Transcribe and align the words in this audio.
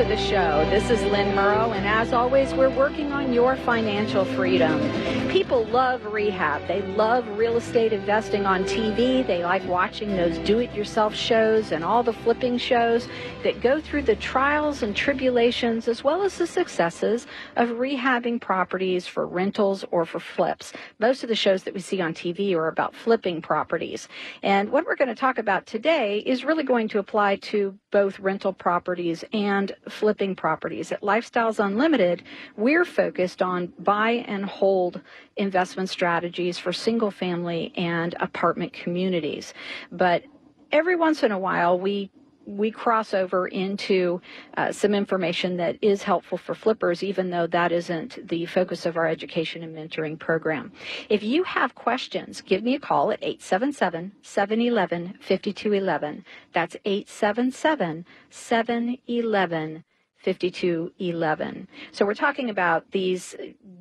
To 0.00 0.06
the 0.06 0.16
show. 0.16 0.66
This 0.70 0.88
is 0.88 1.02
Lynn 1.12 1.36
Murrow, 1.36 1.76
and 1.76 1.86
as 1.86 2.14
always, 2.14 2.54
we're 2.54 2.70
working 2.70 3.12
on 3.12 3.34
your 3.34 3.54
financial 3.54 4.24
freedom. 4.24 4.80
People 5.28 5.66
love 5.66 6.02
rehab. 6.06 6.66
They 6.66 6.80
love 6.80 7.28
real 7.36 7.58
estate 7.58 7.92
investing 7.92 8.46
on 8.46 8.64
TV. 8.64 9.26
They 9.26 9.44
like 9.44 9.62
watching 9.68 10.16
those 10.16 10.38
do 10.38 10.60
it 10.60 10.72
yourself 10.72 11.14
shows 11.14 11.70
and 11.70 11.84
all 11.84 12.02
the 12.02 12.14
flipping 12.14 12.56
shows 12.56 13.08
that 13.42 13.60
go 13.60 13.80
through 13.80 14.02
the 14.02 14.16
trials 14.16 14.82
and 14.82 14.94
tribulations 14.94 15.88
as 15.88 16.04
well 16.04 16.22
as 16.22 16.36
the 16.36 16.46
successes 16.46 17.26
of 17.56 17.70
rehabbing 17.70 18.40
properties 18.40 19.06
for 19.06 19.26
rentals 19.26 19.84
or 19.90 20.04
for 20.04 20.20
flips. 20.20 20.72
Most 20.98 21.22
of 21.22 21.28
the 21.28 21.34
shows 21.34 21.62
that 21.64 21.72
we 21.72 21.80
see 21.80 22.00
on 22.00 22.12
TV 22.12 22.54
are 22.54 22.68
about 22.68 22.94
flipping 22.94 23.40
properties. 23.40 24.08
And 24.42 24.70
what 24.70 24.84
we're 24.84 24.96
going 24.96 25.08
to 25.08 25.14
talk 25.14 25.38
about 25.38 25.66
today 25.66 26.18
is 26.18 26.44
really 26.44 26.64
going 26.64 26.88
to 26.88 26.98
apply 26.98 27.36
to 27.36 27.78
both 27.90 28.18
rental 28.20 28.52
properties 28.52 29.24
and 29.32 29.74
flipping 29.88 30.36
properties. 30.36 30.92
At 30.92 31.00
Lifestyles 31.00 31.64
Unlimited, 31.64 32.22
we're 32.56 32.84
focused 32.84 33.40
on 33.40 33.72
buy 33.78 34.24
and 34.28 34.44
hold 34.44 35.00
investment 35.36 35.88
strategies 35.88 36.58
for 36.58 36.72
single 36.72 37.10
family 37.10 37.72
and 37.76 38.14
apartment 38.20 38.72
communities. 38.72 39.54
But 39.90 40.24
every 40.72 40.96
once 40.96 41.22
in 41.22 41.32
a 41.32 41.38
while, 41.38 41.78
we 41.78 42.10
we 42.56 42.70
cross 42.70 43.14
over 43.14 43.46
into 43.48 44.20
uh, 44.56 44.72
some 44.72 44.94
information 44.94 45.56
that 45.56 45.76
is 45.80 46.02
helpful 46.02 46.38
for 46.38 46.54
flippers, 46.54 47.02
even 47.02 47.30
though 47.30 47.46
that 47.46 47.72
isn't 47.72 48.28
the 48.28 48.46
focus 48.46 48.86
of 48.86 48.96
our 48.96 49.06
education 49.06 49.62
and 49.62 49.76
mentoring 49.76 50.18
program. 50.18 50.72
If 51.08 51.22
you 51.22 51.44
have 51.44 51.74
questions, 51.74 52.40
give 52.40 52.62
me 52.62 52.74
a 52.74 52.80
call 52.80 53.10
at 53.10 53.22
877 53.22 54.12
711 54.22 55.18
5211. 55.20 56.24
That's 56.52 56.76
877 56.84 58.04
711 58.30 59.84
5211. 60.22 61.68
So 61.92 62.04
we're 62.04 62.14
talking 62.14 62.50
about 62.50 62.90
these 62.90 63.34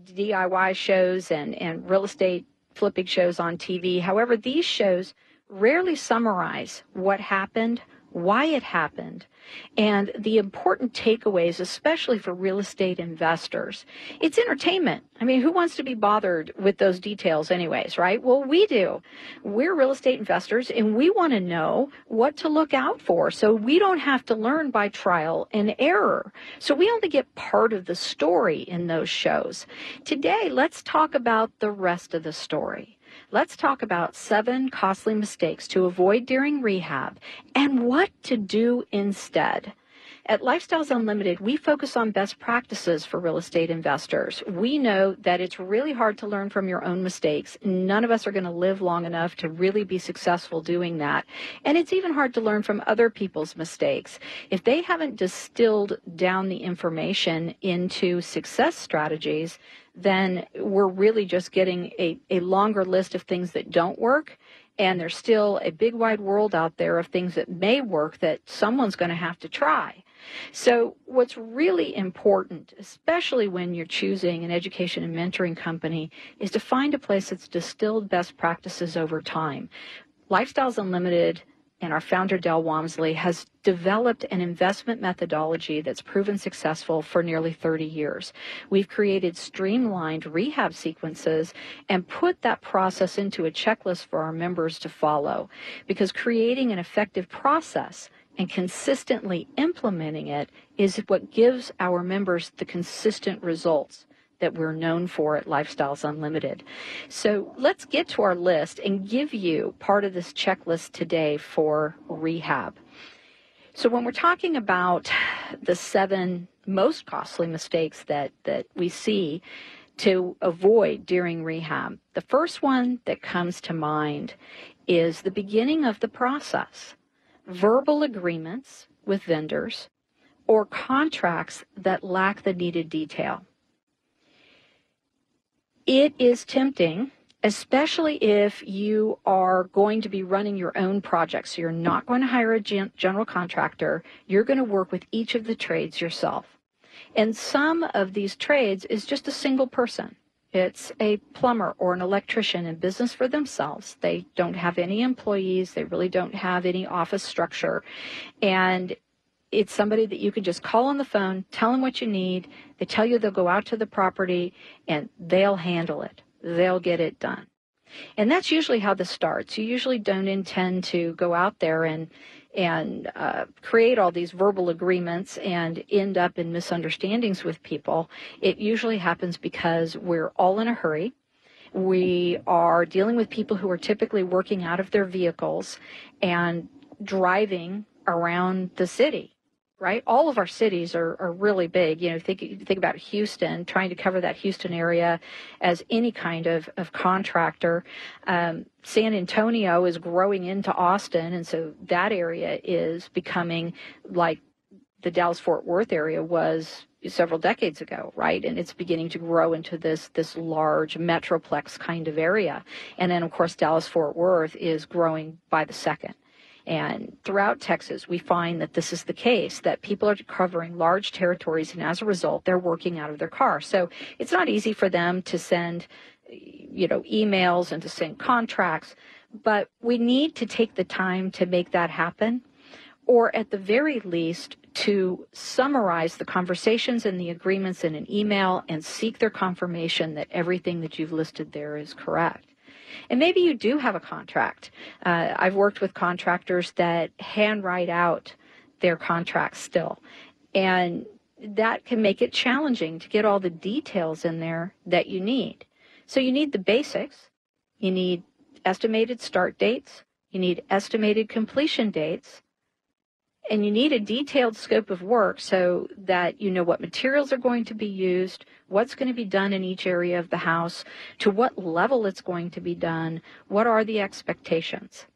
DIY 0.05 0.75
shows 0.75 1.31
and, 1.31 1.55
and 1.55 1.89
real 1.89 2.05
estate 2.05 2.45
flipping 2.75 3.05
shows 3.05 3.39
on 3.39 3.57
TV. 3.57 3.99
However, 3.99 4.37
these 4.37 4.65
shows 4.65 5.13
rarely 5.49 5.95
summarize 5.95 6.83
what 6.93 7.19
happened 7.19 7.81
why 8.11 8.45
it 8.45 8.63
happened, 8.63 9.25
and 9.77 10.11
the 10.17 10.37
important 10.37 10.93
takeaways, 10.93 11.59
especially 11.59 12.19
for 12.19 12.33
real 12.33 12.59
estate 12.59 12.99
investors. 12.99 13.85
It's 14.21 14.37
entertainment. 14.37 15.03
I 15.21 15.25
mean, 15.25 15.41
who 15.41 15.51
wants 15.51 15.75
to 15.75 15.83
be 15.83 15.95
bothered 15.95 16.53
with 16.57 16.77
those 16.77 16.99
details, 16.99 17.51
anyways, 17.51 17.97
right? 17.97 18.21
Well, 18.21 18.43
we 18.43 18.67
do. 18.67 19.01
We're 19.43 19.75
real 19.75 19.91
estate 19.91 20.19
investors, 20.19 20.69
and 20.69 20.95
we 20.95 21.09
want 21.09 21.33
to 21.33 21.39
know 21.39 21.91
what 22.07 22.37
to 22.37 22.49
look 22.49 22.73
out 22.73 23.01
for 23.01 23.31
so 23.31 23.53
we 23.53 23.79
don't 23.79 23.99
have 23.99 24.25
to 24.25 24.35
learn 24.35 24.71
by 24.71 24.89
trial 24.89 25.47
and 25.51 25.75
error. 25.79 26.31
So 26.59 26.75
we 26.75 26.89
only 26.89 27.09
get 27.09 27.33
part 27.35 27.73
of 27.73 27.85
the 27.85 27.95
story 27.95 28.61
in 28.61 28.87
those 28.87 29.09
shows. 29.09 29.65
Today, 30.05 30.49
let's 30.49 30.83
talk 30.83 31.15
about 31.15 31.51
the 31.59 31.71
rest 31.71 32.13
of 32.13 32.23
the 32.23 32.33
story. 32.33 32.98
Let's 33.31 33.55
talk 33.55 33.83
about 33.83 34.15
seven 34.15 34.69
costly 34.69 35.13
mistakes 35.13 35.67
to 35.67 35.85
avoid 35.85 36.25
during 36.25 36.63
rehab 36.63 37.19
and 37.53 37.85
what 37.85 38.09
to 38.23 38.37
do 38.37 38.85
instead. 38.91 39.73
At 40.25 40.41
Lifestyles 40.41 40.89
Unlimited, 40.89 41.39
we 41.39 41.55
focus 41.55 41.95
on 41.95 42.09
best 42.09 42.39
practices 42.39 43.05
for 43.05 43.19
real 43.19 43.37
estate 43.37 43.69
investors. 43.69 44.41
We 44.47 44.79
know 44.79 45.15
that 45.21 45.41
it's 45.41 45.59
really 45.59 45.93
hard 45.93 46.17
to 46.19 46.27
learn 46.27 46.49
from 46.49 46.67
your 46.67 46.83
own 46.83 47.03
mistakes. 47.03 47.55
None 47.63 48.03
of 48.03 48.09
us 48.09 48.25
are 48.25 48.31
going 48.31 48.45
to 48.45 48.51
live 48.51 48.81
long 48.81 49.05
enough 49.05 49.35
to 49.37 49.49
really 49.49 49.83
be 49.83 49.99
successful 49.99 50.61
doing 50.61 50.97
that. 50.97 51.25
And 51.65 51.77
it's 51.77 51.93
even 51.93 52.13
hard 52.13 52.33
to 52.33 52.41
learn 52.41 52.63
from 52.63 52.83
other 52.87 53.11
people's 53.11 53.55
mistakes. 53.55 54.17
If 54.49 54.63
they 54.63 54.81
haven't 54.81 55.17
distilled 55.17 55.97
down 56.15 56.49
the 56.49 56.63
information 56.63 57.53
into 57.61 58.21
success 58.21 58.75
strategies, 58.75 59.59
then 60.01 60.45
we're 60.55 60.87
really 60.87 61.25
just 61.25 61.51
getting 61.51 61.91
a, 61.99 62.17
a 62.29 62.39
longer 62.39 62.85
list 62.85 63.15
of 63.15 63.23
things 63.23 63.51
that 63.51 63.69
don't 63.69 63.99
work 63.99 64.37
and 64.79 64.97
there's 64.97 65.15
still 65.15 65.59
a 65.61 65.71
big 65.71 65.93
wide 65.93 66.21
world 66.21 66.55
out 66.55 66.77
there 66.77 66.97
of 66.97 67.07
things 67.07 67.35
that 67.35 67.49
may 67.49 67.81
work 67.81 68.17
that 68.19 68.39
someone's 68.45 68.95
going 68.95 69.09
to 69.09 69.15
have 69.15 69.37
to 69.39 69.49
try. 69.49 70.03
So, 70.51 70.95
what's 71.05 71.37
really 71.37 71.95
important, 71.95 72.73
especially 72.79 73.47
when 73.47 73.73
you're 73.73 73.85
choosing 73.85 74.43
an 74.43 74.51
education 74.51 75.03
and 75.03 75.15
mentoring 75.15 75.55
company, 75.55 76.11
is 76.39 76.51
to 76.51 76.59
find 76.59 76.93
a 76.93 76.99
place 76.99 77.29
that's 77.29 77.47
distilled 77.47 78.09
best 78.09 78.37
practices 78.37 78.97
over 78.97 79.21
time. 79.21 79.69
Lifestyles 80.31 80.77
Unlimited 80.77 81.41
and 81.81 81.93
our 81.93 82.01
founder, 82.01 82.37
Del 82.37 82.61
Walmsley, 82.61 83.13
has 83.13 83.45
developed 83.63 84.25
an 84.31 84.41
investment 84.41 85.01
methodology 85.01 85.81
that's 85.81 86.01
proven 86.01 86.37
successful 86.37 87.01
for 87.01 87.23
nearly 87.23 87.53
30 87.53 87.85
years. 87.85 88.33
We've 88.69 88.87
created 88.87 89.37
streamlined 89.37 90.25
rehab 90.25 90.73
sequences 90.73 91.53
and 91.87 92.07
put 92.07 92.41
that 92.41 92.61
process 92.61 93.17
into 93.17 93.45
a 93.45 93.51
checklist 93.51 94.05
for 94.07 94.21
our 94.23 94.33
members 94.33 94.79
to 94.79 94.89
follow 94.89 95.49
because 95.87 96.11
creating 96.11 96.71
an 96.71 96.79
effective 96.79 97.29
process 97.29 98.09
and 98.37 98.49
consistently 98.49 99.47
implementing 99.57 100.27
it 100.27 100.49
is 100.77 100.97
what 101.07 101.31
gives 101.31 101.71
our 101.79 102.03
members 102.03 102.51
the 102.57 102.65
consistent 102.65 103.41
results 103.43 104.05
that 104.39 104.55
we're 104.55 104.73
known 104.73 105.07
for 105.07 105.37
at 105.37 105.45
Lifestyles 105.45 106.07
Unlimited. 106.07 106.63
So 107.07 107.53
let's 107.57 107.85
get 107.85 108.07
to 108.09 108.21
our 108.21 108.35
list 108.35 108.79
and 108.79 109.07
give 109.07 109.33
you 109.33 109.75
part 109.79 110.03
of 110.03 110.13
this 110.13 110.33
checklist 110.33 110.91
today 110.91 111.37
for 111.37 111.95
rehab. 112.07 112.77
So 113.73 113.89
when 113.89 114.03
we're 114.03 114.11
talking 114.11 114.55
about 114.55 115.09
the 115.61 115.75
seven 115.75 116.47
most 116.65 117.05
costly 117.05 117.47
mistakes 117.47 118.03
that, 118.07 118.31
that 118.43 118.65
we 118.75 118.89
see 118.89 119.41
to 119.97 120.35
avoid 120.41 121.05
during 121.05 121.43
rehab, 121.43 121.99
the 122.13 122.21
first 122.21 122.61
one 122.61 122.99
that 123.05 123.21
comes 123.21 123.61
to 123.61 123.73
mind 123.73 124.33
is 124.87 125.21
the 125.21 125.31
beginning 125.31 125.85
of 125.85 125.99
the 125.99 126.07
process 126.07 126.95
verbal 127.49 128.03
agreements 128.03 128.87
with 129.05 129.23
vendors, 129.23 129.89
or 130.47 130.65
contracts 130.65 131.65
that 131.75 132.03
lack 132.03 132.43
the 132.43 132.53
needed 132.53 132.89
detail. 132.89 133.41
It 135.89 136.13
is 136.19 136.45
tempting, 136.45 137.09
especially 137.43 138.17
if 138.17 138.61
you 138.63 139.17
are 139.25 139.63
going 139.63 140.01
to 140.01 140.09
be 140.09 140.21
running 140.21 140.55
your 140.55 140.77
own 140.77 141.01
project. 141.01 141.47
So 141.47 141.63
you're 141.63 141.71
not 141.71 142.05
going 142.05 142.21
to 142.21 142.27
hire 142.27 142.53
a 142.53 142.59
gen- 142.59 142.91
general 142.95 143.25
contractor, 143.25 144.03
you're 144.27 144.43
going 144.43 144.59
to 144.59 144.63
work 144.63 144.91
with 144.91 145.05
each 145.11 145.33
of 145.33 145.45
the 145.45 145.55
trades 145.55 145.99
yourself. 145.99 146.45
And 147.15 147.35
some 147.35 147.83
of 147.95 148.13
these 148.13 148.35
trades 148.35 148.85
is 148.85 149.07
just 149.07 149.27
a 149.27 149.31
single 149.31 149.65
person. 149.65 150.15
It's 150.53 150.91
a 150.99 151.17
plumber 151.33 151.73
or 151.79 151.95
an 151.95 152.03
electrician 152.03 152.67
in 152.67 152.75
business 152.75 153.15
for 153.15 153.27
themselves. 153.27 153.97
They 153.99 154.27
don't 154.35 154.53
have 154.53 154.77
any 154.77 155.01
employees. 155.01 155.73
They 155.73 155.85
really 155.85 156.09
don't 156.09 156.35
have 156.35 156.67
any 156.67 156.85
office 156.85 157.23
structure. 157.23 157.83
And 158.43 158.95
it's 159.51 159.73
somebody 159.73 160.05
that 160.05 160.19
you 160.19 160.31
can 160.31 160.43
just 160.43 160.61
call 160.61 160.85
on 160.85 160.97
the 160.97 161.05
phone, 161.05 161.45
tell 161.51 161.71
them 161.71 161.81
what 161.81 162.01
you 162.01 162.07
need. 162.07 162.47
They 162.77 162.85
tell 162.85 163.05
you 163.05 163.17
they'll 163.17 163.31
go 163.31 163.47
out 163.47 163.65
to 163.67 163.77
the 163.77 163.87
property 163.87 164.53
and 164.87 165.09
they'll 165.19 165.55
handle 165.55 166.01
it. 166.03 166.21
They'll 166.43 166.79
get 166.79 166.99
it 166.99 167.19
done. 167.19 167.47
And 168.17 168.29
that's 168.29 168.51
usually 168.51 168.79
how 168.79 168.93
this 168.93 169.09
starts. 169.09 169.57
You 169.57 169.65
usually 169.65 169.97
don't 169.97 170.27
intend 170.27 170.83
to 170.85 171.13
go 171.15 171.33
out 171.33 171.59
there 171.59 171.85
and 171.85 172.09
and 172.55 173.11
uh, 173.15 173.45
create 173.61 173.99
all 173.99 174.11
these 174.11 174.31
verbal 174.31 174.69
agreements 174.69 175.37
and 175.37 175.83
end 175.91 176.17
up 176.17 176.39
in 176.39 176.51
misunderstandings 176.51 177.43
with 177.43 177.61
people. 177.61 178.09
It 178.41 178.57
usually 178.57 178.97
happens 178.97 179.37
because 179.37 179.95
we're 179.95 180.29
all 180.29 180.59
in 180.59 180.67
a 180.67 180.73
hurry. 180.73 181.13
We 181.73 182.39
are 182.47 182.85
dealing 182.85 183.15
with 183.15 183.29
people 183.29 183.55
who 183.55 183.69
are 183.69 183.77
typically 183.77 184.23
working 184.23 184.63
out 184.63 184.79
of 184.79 184.89
their 184.89 185.05
vehicles 185.05 185.79
and 186.23 186.67
driving 187.03 187.85
around 188.07 188.71
the 188.77 188.87
city 188.87 189.35
right? 189.79 190.03
All 190.05 190.29
of 190.29 190.37
our 190.37 190.47
cities 190.47 190.93
are, 190.93 191.15
are 191.19 191.31
really 191.31 191.67
big. 191.67 192.01
You 192.01 192.11
know, 192.11 192.19
think 192.19 192.39
think 192.39 192.77
about 192.77 192.97
Houston, 192.97 193.65
trying 193.65 193.89
to 193.89 193.95
cover 193.95 194.21
that 194.21 194.35
Houston 194.37 194.73
area 194.73 195.19
as 195.61 195.83
any 195.89 196.11
kind 196.11 196.47
of, 196.47 196.69
of 196.77 196.91
contractor. 196.91 197.83
Um, 198.27 198.65
San 198.83 199.13
Antonio 199.13 199.85
is 199.85 199.97
growing 199.97 200.45
into 200.45 200.73
Austin, 200.73 201.33
and 201.33 201.47
so 201.47 201.73
that 201.87 202.11
area 202.11 202.59
is 202.63 203.09
becoming 203.09 203.73
like 204.09 204.39
the 205.01 205.11
Dallas 205.11 205.39
Fort 205.39 205.65
Worth 205.65 205.93
area 205.93 206.21
was 206.21 206.85
several 207.07 207.39
decades 207.39 207.79
ago, 207.79 208.11
right? 208.15 208.43
And 208.43 208.59
it's 208.59 208.73
beginning 208.73 209.09
to 209.09 209.19
grow 209.19 209.53
into 209.53 209.77
this 209.77 210.09
this 210.09 210.35
large 210.35 210.97
metroplex 210.97 211.79
kind 211.79 212.07
of 212.07 212.17
area. 212.17 212.65
And 212.97 213.09
then 213.09 213.23
of 213.23 213.31
course 213.31 213.55
Dallas 213.55 213.87
Fort 213.87 214.17
Worth 214.17 214.55
is 214.57 214.85
growing 214.85 215.39
by 215.49 215.63
the 215.63 215.73
second. 215.73 216.15
And 216.69 217.17
throughout 217.25 217.59
Texas, 217.59 218.07
we 218.07 218.19
find 218.19 218.61
that 218.61 218.75
this 218.75 218.93
is 218.93 219.05
the 219.05 219.13
case, 219.13 219.59
that 219.61 219.81
people 219.81 220.07
are 220.07 220.15
covering 220.15 220.77
large 220.77 221.11
territories, 221.11 221.73
and 221.73 221.81
as 221.81 221.99
a 221.99 222.05
result, 222.05 222.45
they're 222.45 222.59
working 222.59 222.99
out 222.99 223.09
of 223.09 223.17
their 223.17 223.27
car. 223.27 223.59
So 223.59 223.89
it's 224.19 224.31
not 224.31 224.49
easy 224.49 224.71
for 224.71 224.87
them 224.87 225.23
to 225.23 225.39
send, 225.39 225.87
you 226.29 226.87
know, 226.87 227.01
emails 227.01 227.71
and 227.71 227.81
to 227.81 227.89
send 227.89 228.19
contracts, 228.19 228.95
but 229.43 229.71
we 229.81 229.97
need 229.97 230.35
to 230.35 230.45
take 230.45 230.75
the 230.75 230.83
time 230.83 231.31
to 231.31 231.47
make 231.47 231.71
that 231.71 231.89
happen, 231.89 232.41
or 233.07 233.35
at 233.35 233.49
the 233.49 233.57
very 233.57 233.99
least, 234.01 234.55
to 234.75 235.25
summarize 235.33 236.17
the 236.17 236.25
conversations 236.25 237.03
and 237.03 237.19
the 237.19 237.31
agreements 237.31 237.83
in 237.83 237.95
an 237.95 238.05
email 238.11 238.63
and 238.69 238.85
seek 238.85 239.17
their 239.17 239.31
confirmation 239.31 240.13
that 240.13 240.27
everything 240.29 240.81
that 240.81 240.99
you've 240.99 241.11
listed 241.11 241.51
there 241.51 241.77
is 241.77 241.95
correct. 241.95 242.45
And 243.09 243.19
maybe 243.19 243.41
you 243.41 243.53
do 243.53 243.77
have 243.77 243.95
a 243.95 243.99
contract. 243.99 244.71
Uh, 245.05 245.33
I've 245.35 245.55
worked 245.55 245.81
with 245.81 245.93
contractors 245.93 246.71
that 246.71 247.11
handwrite 247.19 247.89
out 247.89 248.35
their 248.81 248.95
contracts 248.95 249.59
still. 249.59 249.99
And 250.53 251.05
that 251.41 251.85
can 251.85 252.01
make 252.01 252.21
it 252.21 252.33
challenging 252.33 252.99
to 252.99 253.09
get 253.09 253.25
all 253.25 253.39
the 253.39 253.49
details 253.49 254.25
in 254.25 254.39
there 254.39 254.73
that 254.85 255.07
you 255.07 255.19
need. 255.19 255.65
So 256.05 256.19
you 256.19 256.31
need 256.31 256.51
the 256.51 256.59
basics. 256.59 257.29
You 257.77 257.91
need 257.91 258.23
estimated 258.65 259.21
start 259.21 259.57
dates. 259.57 260.03
You 260.31 260.39
need 260.39 260.63
estimated 260.69 261.29
completion 261.29 261.91
dates 261.91 262.41
and 263.49 263.65
you 263.65 263.71
need 263.71 263.91
a 263.91 263.99
detailed 263.99 264.55
scope 264.55 264.89
of 264.89 265.01
work 265.01 265.39
so 265.39 265.87
that 265.97 266.39
you 266.39 266.51
know 266.51 266.63
what 266.63 266.79
materials 266.79 267.33
are 267.33 267.37
going 267.37 267.65
to 267.65 267.73
be 267.73 267.87
used, 267.87 268.45
what's 268.67 268.95
going 268.95 269.07
to 269.07 269.13
be 269.13 269.25
done 269.25 269.53
in 269.53 269.63
each 269.63 269.87
area 269.87 270.19
of 270.19 270.29
the 270.29 270.37
house, 270.37 270.85
to 271.19 271.31
what 271.31 271.57
level 271.57 272.05
it's 272.05 272.21
going 272.21 272.51
to 272.51 272.61
be 272.61 272.75
done, 272.75 273.21
what 273.47 273.67
are 273.67 273.83
the 273.83 273.99
expectations. 273.99 275.07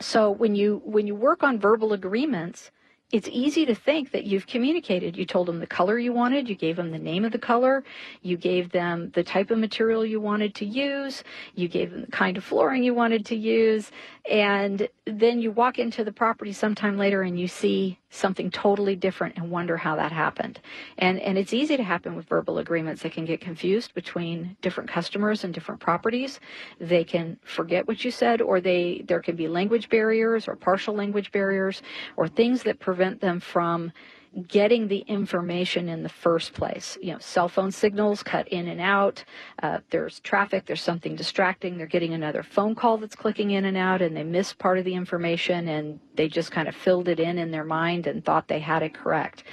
So 0.00 0.30
when 0.30 0.54
you 0.54 0.82
when 0.84 1.06
you 1.06 1.14
work 1.14 1.42
on 1.42 1.58
verbal 1.58 1.92
agreements, 1.92 2.70
it's 3.12 3.28
easy 3.30 3.64
to 3.66 3.76
think 3.76 4.10
that 4.10 4.24
you've 4.24 4.46
communicated. 4.46 5.16
You 5.16 5.24
told 5.24 5.46
them 5.46 5.60
the 5.60 5.68
color 5.68 6.00
you 6.00 6.12
wanted, 6.12 6.48
you 6.48 6.56
gave 6.56 6.74
them 6.74 6.90
the 6.90 6.98
name 6.98 7.24
of 7.24 7.30
the 7.30 7.38
color, 7.38 7.84
you 8.22 8.36
gave 8.36 8.72
them 8.72 9.12
the 9.14 9.22
type 9.22 9.52
of 9.52 9.58
material 9.58 10.04
you 10.04 10.20
wanted 10.20 10.52
to 10.56 10.64
use, 10.64 11.22
you 11.54 11.68
gave 11.68 11.92
them 11.92 12.00
the 12.00 12.10
kind 12.10 12.36
of 12.36 12.42
flooring 12.42 12.82
you 12.82 12.92
wanted 12.92 13.24
to 13.26 13.36
use, 13.36 13.92
and 14.30 14.88
then 15.06 15.40
you 15.40 15.50
walk 15.50 15.78
into 15.78 16.02
the 16.02 16.12
property 16.12 16.52
sometime 16.52 16.96
later 16.96 17.22
and 17.22 17.38
you 17.38 17.46
see 17.46 17.98
something 18.08 18.50
totally 18.50 18.96
different 18.96 19.36
and 19.36 19.50
wonder 19.50 19.76
how 19.76 19.96
that 19.96 20.12
happened. 20.12 20.60
And 20.96 21.20
and 21.20 21.36
it's 21.36 21.52
easy 21.52 21.76
to 21.76 21.82
happen 21.82 22.16
with 22.16 22.26
verbal 22.26 22.58
agreements. 22.58 23.02
They 23.02 23.10
can 23.10 23.26
get 23.26 23.40
confused 23.40 23.92
between 23.94 24.56
different 24.62 24.88
customers 24.88 25.44
and 25.44 25.52
different 25.52 25.80
properties. 25.80 26.40
They 26.80 27.04
can 27.04 27.38
forget 27.44 27.86
what 27.86 28.04
you 28.04 28.10
said 28.10 28.40
or 28.40 28.60
they 28.60 29.04
there 29.06 29.20
can 29.20 29.36
be 29.36 29.48
language 29.48 29.90
barriers 29.90 30.48
or 30.48 30.56
partial 30.56 30.94
language 30.94 31.30
barriers 31.30 31.82
or 32.16 32.26
things 32.26 32.62
that 32.62 32.80
prevent 32.80 33.20
them 33.20 33.40
from 33.40 33.92
getting 34.48 34.88
the 34.88 34.98
information 35.00 35.88
in 35.88 36.02
the 36.02 36.08
first 36.08 36.52
place. 36.54 36.98
You 37.00 37.12
know, 37.12 37.18
cell 37.18 37.48
phone 37.48 37.70
signals 37.70 38.22
cut 38.22 38.48
in 38.48 38.68
and 38.68 38.80
out. 38.80 39.24
Uh, 39.62 39.78
there's 39.90 40.20
traffic. 40.20 40.66
There's 40.66 40.82
something 40.82 41.16
distracting. 41.16 41.78
They're 41.78 41.86
getting 41.86 42.14
another 42.14 42.42
phone 42.42 42.74
call 42.74 42.98
that's 42.98 43.14
clicking 43.14 43.52
in 43.52 43.64
and 43.64 43.76
out, 43.76 44.02
and 44.02 44.16
they 44.16 44.24
miss 44.24 44.52
part 44.52 44.78
of 44.78 44.84
the 44.84 44.94
information, 44.94 45.68
and 45.68 46.00
they 46.14 46.28
just 46.28 46.50
kind 46.50 46.68
of 46.68 46.74
filled 46.74 47.08
it 47.08 47.20
in 47.20 47.38
in 47.38 47.50
their 47.50 47.64
mind 47.64 48.06
and 48.06 48.24
thought 48.24 48.48
they 48.48 48.60
had 48.60 48.82
it 48.82 48.94
correct. 48.94 49.44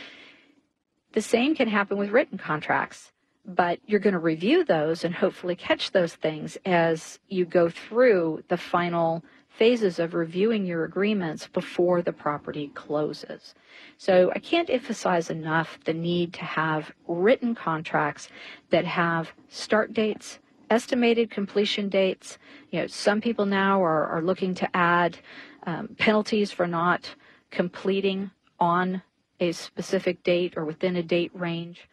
The 1.13 1.21
same 1.21 1.55
can 1.55 1.67
happen 1.67 1.97
with 1.97 2.09
written 2.09 2.37
contracts, 2.37 3.11
but 3.45 3.79
you're 3.85 3.99
going 3.99 4.13
to 4.13 4.19
review 4.19 4.63
those 4.63 5.03
and 5.03 5.13
hopefully 5.13 5.55
catch 5.55 5.91
those 5.91 6.15
things 6.15 6.57
as 6.65 7.19
you 7.27 7.45
go 7.45 7.69
through 7.69 8.43
the 8.47 8.57
final 8.57 9.23
phases 9.57 9.99
of 9.99 10.13
reviewing 10.13 10.65
your 10.65 10.85
agreements 10.85 11.47
before 11.47 12.01
the 12.01 12.13
property 12.13 12.71
closes. 12.73 13.53
So 13.97 14.31
I 14.33 14.39
can't 14.39 14.69
emphasize 14.69 15.29
enough 15.29 15.79
the 15.85 15.93
need 15.93 16.33
to 16.33 16.43
have 16.43 16.91
written 17.07 17.53
contracts 17.53 18.29
that 18.69 18.85
have 18.85 19.31
start 19.49 19.93
dates, 19.93 20.39
estimated 20.69 21.29
completion 21.29 21.89
dates. 21.89 22.37
You 22.71 22.81
know, 22.81 22.87
some 22.87 23.21
people 23.21 23.45
now 23.45 23.83
are, 23.83 24.07
are 24.07 24.21
looking 24.21 24.55
to 24.55 24.75
add 24.75 25.17
um, 25.63 25.95
penalties 25.99 26.51
for 26.51 26.65
not 26.65 27.13
completing 27.51 28.31
on 28.59 29.01
a 29.39 29.51
specific 29.51 30.23
date 30.23 30.53
or 30.55 30.65
within 30.65 30.95
a 30.95 31.03
date 31.03 31.31
range. 31.33 31.89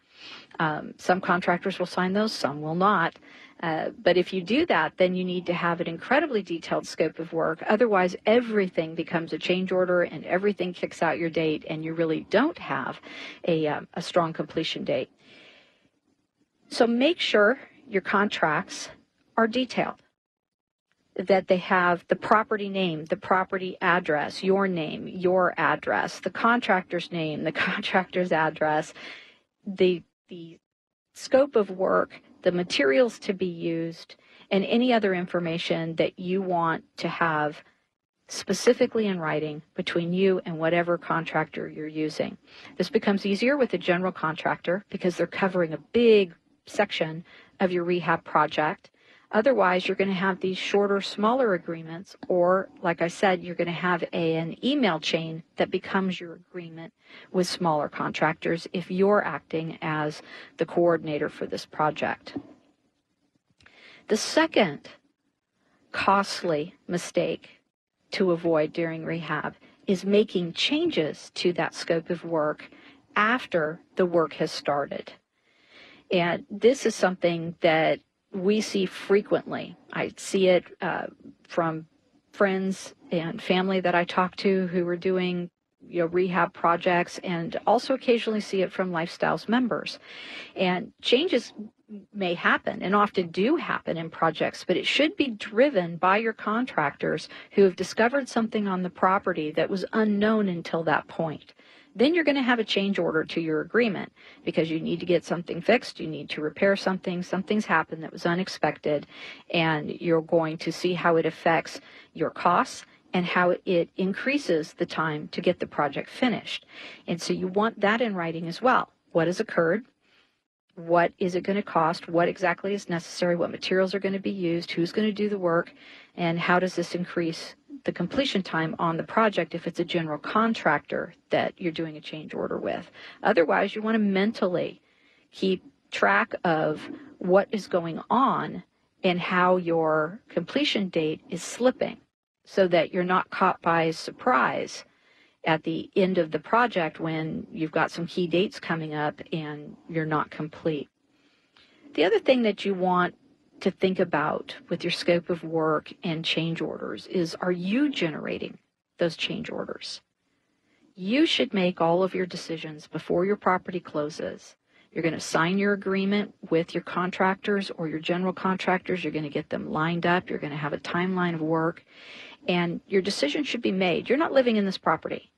Um, 0.59 0.93
some 0.97 1.21
contractors 1.21 1.79
will 1.79 1.85
sign 1.85 2.13
those, 2.13 2.31
some 2.31 2.61
will 2.61 2.75
not. 2.75 3.15
Uh, 3.61 3.89
but 4.01 4.17
if 4.17 4.31
you 4.31 4.41
do 4.41 4.65
that, 4.65 4.93
then 4.97 5.15
you 5.15 5.25
need 5.25 5.45
to 5.45 5.53
have 5.53 5.81
an 5.81 5.87
incredibly 5.87 6.41
detailed 6.41 6.87
scope 6.87 7.19
of 7.19 7.33
work. 7.33 7.61
Otherwise, 7.67 8.15
everything 8.25 8.95
becomes 8.95 9.33
a 9.33 9.37
change 9.37 9.71
order 9.71 10.03
and 10.03 10.23
everything 10.25 10.73
kicks 10.73 11.03
out 11.03 11.17
your 11.17 11.29
date, 11.29 11.65
and 11.69 11.83
you 11.83 11.93
really 11.93 12.25
don't 12.29 12.57
have 12.57 13.01
a, 13.47 13.67
um, 13.67 13.87
a 13.95 14.01
strong 14.01 14.31
completion 14.31 14.85
date. 14.85 15.09
So 16.69 16.87
make 16.87 17.19
sure 17.19 17.59
your 17.87 18.01
contracts 18.01 18.89
are 19.35 19.47
detailed, 19.47 19.95
that 21.15 21.47
they 21.47 21.57
have 21.57 22.05
the 22.07 22.15
property 22.15 22.69
name, 22.69 23.05
the 23.05 23.17
property 23.17 23.75
address, 23.81 24.41
your 24.41 24.67
name, 24.67 25.07
your 25.07 25.53
address, 25.57 26.19
the 26.19 26.29
contractor's 26.29 27.11
name, 27.11 27.43
the 27.43 27.51
contractor's 27.67 28.31
address, 28.31 28.93
the 29.65 30.01
the 30.29 30.59
scope 31.15 31.55
of 31.55 31.71
work, 31.71 32.21
the 32.41 32.51
materials 32.51 33.19
to 33.19 33.33
be 33.33 33.45
used, 33.45 34.15
and 34.51 34.65
any 34.65 34.93
other 34.93 35.13
information 35.13 35.95
that 35.95 36.17
you 36.17 36.41
want 36.41 36.83
to 36.97 37.07
have 37.07 37.63
specifically 38.27 39.07
in 39.07 39.19
writing 39.19 39.61
between 39.75 40.13
you 40.13 40.39
and 40.45 40.57
whatever 40.57 40.97
contractor 40.97 41.67
you're 41.67 41.87
using. 41.87 42.37
This 42.77 42.89
becomes 42.89 43.25
easier 43.25 43.57
with 43.57 43.73
a 43.73 43.77
general 43.77 44.11
contractor 44.11 44.85
because 44.89 45.17
they're 45.17 45.27
covering 45.27 45.73
a 45.73 45.83
big 45.91 46.33
section 46.67 47.25
of 47.59 47.71
your 47.71 47.83
rehab 47.83 48.23
project 48.23 48.91
Otherwise, 49.31 49.87
you're 49.87 49.95
going 49.95 50.09
to 50.09 50.13
have 50.13 50.39
these 50.39 50.57
shorter, 50.57 51.01
smaller 51.01 51.53
agreements, 51.53 52.15
or 52.27 52.67
like 52.81 53.01
I 53.01 53.09
said, 53.09 53.43
you're 53.43 53.55
going 53.55 53.67
to 53.67 53.71
have 53.71 54.03
a, 54.11 54.35
an 54.35 54.55
email 54.65 54.99
chain 54.99 55.43
that 55.57 55.69
becomes 55.69 56.19
your 56.19 56.33
agreement 56.33 56.93
with 57.31 57.47
smaller 57.47 57.89
contractors 57.89 58.67
if 58.73 58.89
you're 58.89 59.23
acting 59.23 59.77
as 59.83 60.23
the 60.57 60.65
coordinator 60.65 61.29
for 61.29 61.45
this 61.45 61.63
project. 61.63 62.37
The 64.07 64.17
second 64.17 64.89
costly 65.91 66.75
mistake 66.87 67.49
to 68.11 68.31
avoid 68.31 68.73
during 68.73 69.05
rehab 69.05 69.53
is 69.85 70.03
making 70.03 70.53
changes 70.53 71.31
to 71.35 71.53
that 71.53 71.75
scope 71.75 72.09
of 72.09 72.25
work 72.25 72.67
after 73.15 73.79
the 73.95 74.05
work 74.07 74.33
has 74.33 74.51
started. 74.51 75.13
And 76.11 76.45
this 76.49 76.87
is 76.87 76.95
something 76.95 77.55
that 77.61 77.99
we 78.33 78.61
see 78.61 78.85
frequently. 78.85 79.75
I 79.93 80.11
see 80.17 80.47
it 80.47 80.65
uh, 80.81 81.07
from 81.47 81.87
friends 82.31 82.93
and 83.11 83.41
family 83.41 83.79
that 83.79 83.95
I 83.95 84.05
talk 84.05 84.35
to 84.37 84.67
who 84.67 84.87
are 84.87 84.97
doing 84.97 85.49
you 85.81 86.01
know 86.01 86.05
rehab 86.07 86.53
projects 86.53 87.19
and 87.23 87.57
also 87.65 87.93
occasionally 87.93 88.41
see 88.41 88.61
it 88.61 88.71
from 88.71 88.91
lifestyles 88.91 89.47
members 89.47 89.97
and 90.55 90.91
changes 91.01 91.53
may 92.13 92.33
happen 92.35 92.83
and 92.83 92.93
often 92.93 93.29
do 93.29 93.55
happen 93.55 93.97
in 93.97 94.09
projects 94.09 94.63
but 94.63 94.77
it 94.77 94.85
should 94.85 95.15
be 95.15 95.29
driven 95.29 95.95
by 95.97 96.17
your 96.17 96.33
contractors 96.33 97.29
who 97.51 97.63
have 97.63 97.75
discovered 97.75 98.27
something 98.29 98.67
on 98.67 98.83
the 98.83 98.89
property 98.89 99.51
that 99.51 99.69
was 99.69 99.85
unknown 99.93 100.49
until 100.49 100.83
that 100.83 101.07
point 101.07 101.53
then 101.99 102.13
you're 102.13 102.23
going 102.23 102.35
to 102.35 102.41
have 102.41 102.59
a 102.59 102.63
change 102.63 102.99
order 102.99 103.23
to 103.23 103.41
your 103.41 103.61
agreement 103.61 104.11
because 104.45 104.69
you 104.69 104.79
need 104.79 104.99
to 104.99 105.05
get 105.05 105.25
something 105.25 105.61
fixed, 105.61 105.99
you 105.99 106.07
need 106.07 106.29
to 106.31 106.41
repair 106.41 106.75
something, 106.75 107.23
something's 107.23 107.65
happened 107.65 108.03
that 108.03 108.11
was 108.11 108.25
unexpected, 108.25 109.05
and 109.53 109.89
you're 109.89 110.21
going 110.21 110.57
to 110.57 110.71
see 110.71 110.93
how 110.93 111.15
it 111.17 111.25
affects 111.25 111.79
your 112.13 112.29
costs 112.29 112.85
and 113.13 113.25
how 113.25 113.55
it 113.65 113.89
increases 113.97 114.73
the 114.73 114.85
time 114.85 115.27
to 115.29 115.41
get 115.41 115.59
the 115.59 115.67
project 115.67 116.09
finished. 116.09 116.65
And 117.07 117.21
so 117.21 117.33
you 117.33 117.47
want 117.47 117.81
that 117.81 118.01
in 118.01 118.15
writing 118.15 118.47
as 118.47 118.61
well. 118.61 118.91
What 119.11 119.27
has 119.27 119.39
occurred? 119.39 119.85
what 120.79 121.11
is 121.19 121.35
it 121.35 121.43
going 121.43 121.57
to 121.57 121.63
cost, 121.63 122.07
what 122.07 122.29
exactly 122.29 122.73
is 122.73 122.89
necessary, 122.89 123.35
what 123.35 123.51
materials 123.51 123.93
are 123.93 123.99
going 123.99 124.13
to 124.13 124.19
be 124.19 124.31
used, 124.31 124.71
who's 124.71 124.91
going 124.91 125.07
to 125.07 125.13
do 125.13 125.29
the 125.29 125.37
work, 125.37 125.73
and 126.15 126.39
how 126.39 126.59
does 126.59 126.75
this 126.75 126.95
increase 126.95 127.55
the 127.89 127.93
completion 127.93 128.43
time 128.43 128.75
on 128.77 128.97
the 128.97 129.03
project 129.03 129.55
if 129.55 129.65
it's 129.65 129.79
a 129.79 129.83
general 129.83 130.19
contractor 130.19 131.11
that 131.31 131.55
you're 131.57 131.71
doing 131.71 131.97
a 131.97 131.99
change 131.99 132.35
order 132.35 132.59
with. 132.59 132.91
Otherwise, 133.23 133.73
you 133.73 133.81
want 133.81 133.95
to 133.95 133.99
mentally 133.99 134.79
keep 135.31 135.63
track 135.89 136.35
of 136.43 136.87
what 137.17 137.47
is 137.51 137.65
going 137.65 137.99
on 138.11 138.61
and 139.03 139.19
how 139.19 139.57
your 139.57 140.19
completion 140.29 140.89
date 140.89 141.21
is 141.31 141.41
slipping 141.41 141.97
so 142.45 142.67
that 142.67 142.93
you're 142.93 143.03
not 143.03 143.27
caught 143.31 143.59
by 143.63 143.89
surprise 143.89 144.85
at 145.45 145.63
the 145.63 145.89
end 145.95 146.19
of 146.19 146.29
the 146.29 146.37
project 146.37 146.99
when 146.99 147.47
you've 147.51 147.71
got 147.71 147.89
some 147.89 148.05
key 148.05 148.27
dates 148.27 148.59
coming 148.59 148.93
up 148.93 149.19
and 149.33 149.75
you're 149.89 150.05
not 150.05 150.29
complete. 150.29 150.89
The 151.95 152.03
other 152.03 152.19
thing 152.19 152.43
that 152.43 152.65
you 152.65 152.75
want 152.75 153.15
to 153.61 153.71
think 153.71 153.99
about 153.99 154.55
with 154.69 154.83
your 154.83 154.91
scope 154.91 155.29
of 155.29 155.43
work 155.43 155.93
and 156.03 156.25
change 156.25 156.61
orders 156.61 157.07
is 157.07 157.35
are 157.35 157.51
you 157.51 157.89
generating 157.89 158.57
those 158.97 159.15
change 159.15 159.49
orders? 159.49 160.01
You 160.95 161.25
should 161.25 161.53
make 161.53 161.79
all 161.79 162.03
of 162.03 162.13
your 162.13 162.25
decisions 162.25 162.87
before 162.87 163.25
your 163.25 163.37
property 163.37 163.79
closes. 163.79 164.55
You're 164.91 165.03
going 165.03 165.13
to 165.13 165.19
sign 165.19 165.57
your 165.57 165.73
agreement 165.73 166.33
with 166.49 166.73
your 166.73 166.83
contractors 166.83 167.71
or 167.77 167.87
your 167.87 167.99
general 167.99 168.33
contractors. 168.33 169.03
You're 169.03 169.13
going 169.13 169.23
to 169.23 169.29
get 169.29 169.49
them 169.49 169.71
lined 169.71 170.05
up. 170.05 170.29
You're 170.29 170.39
going 170.39 170.51
to 170.51 170.57
have 170.57 170.73
a 170.73 170.79
timeline 170.79 171.35
of 171.35 171.41
work. 171.41 171.85
And 172.47 172.81
your 172.87 173.01
decision 173.01 173.43
should 173.43 173.61
be 173.61 173.71
made. 173.71 174.09
You're 174.09 174.17
not 174.17 174.33
living 174.33 174.57
in 174.57 174.65
this 174.65 174.77
property. 174.77 175.31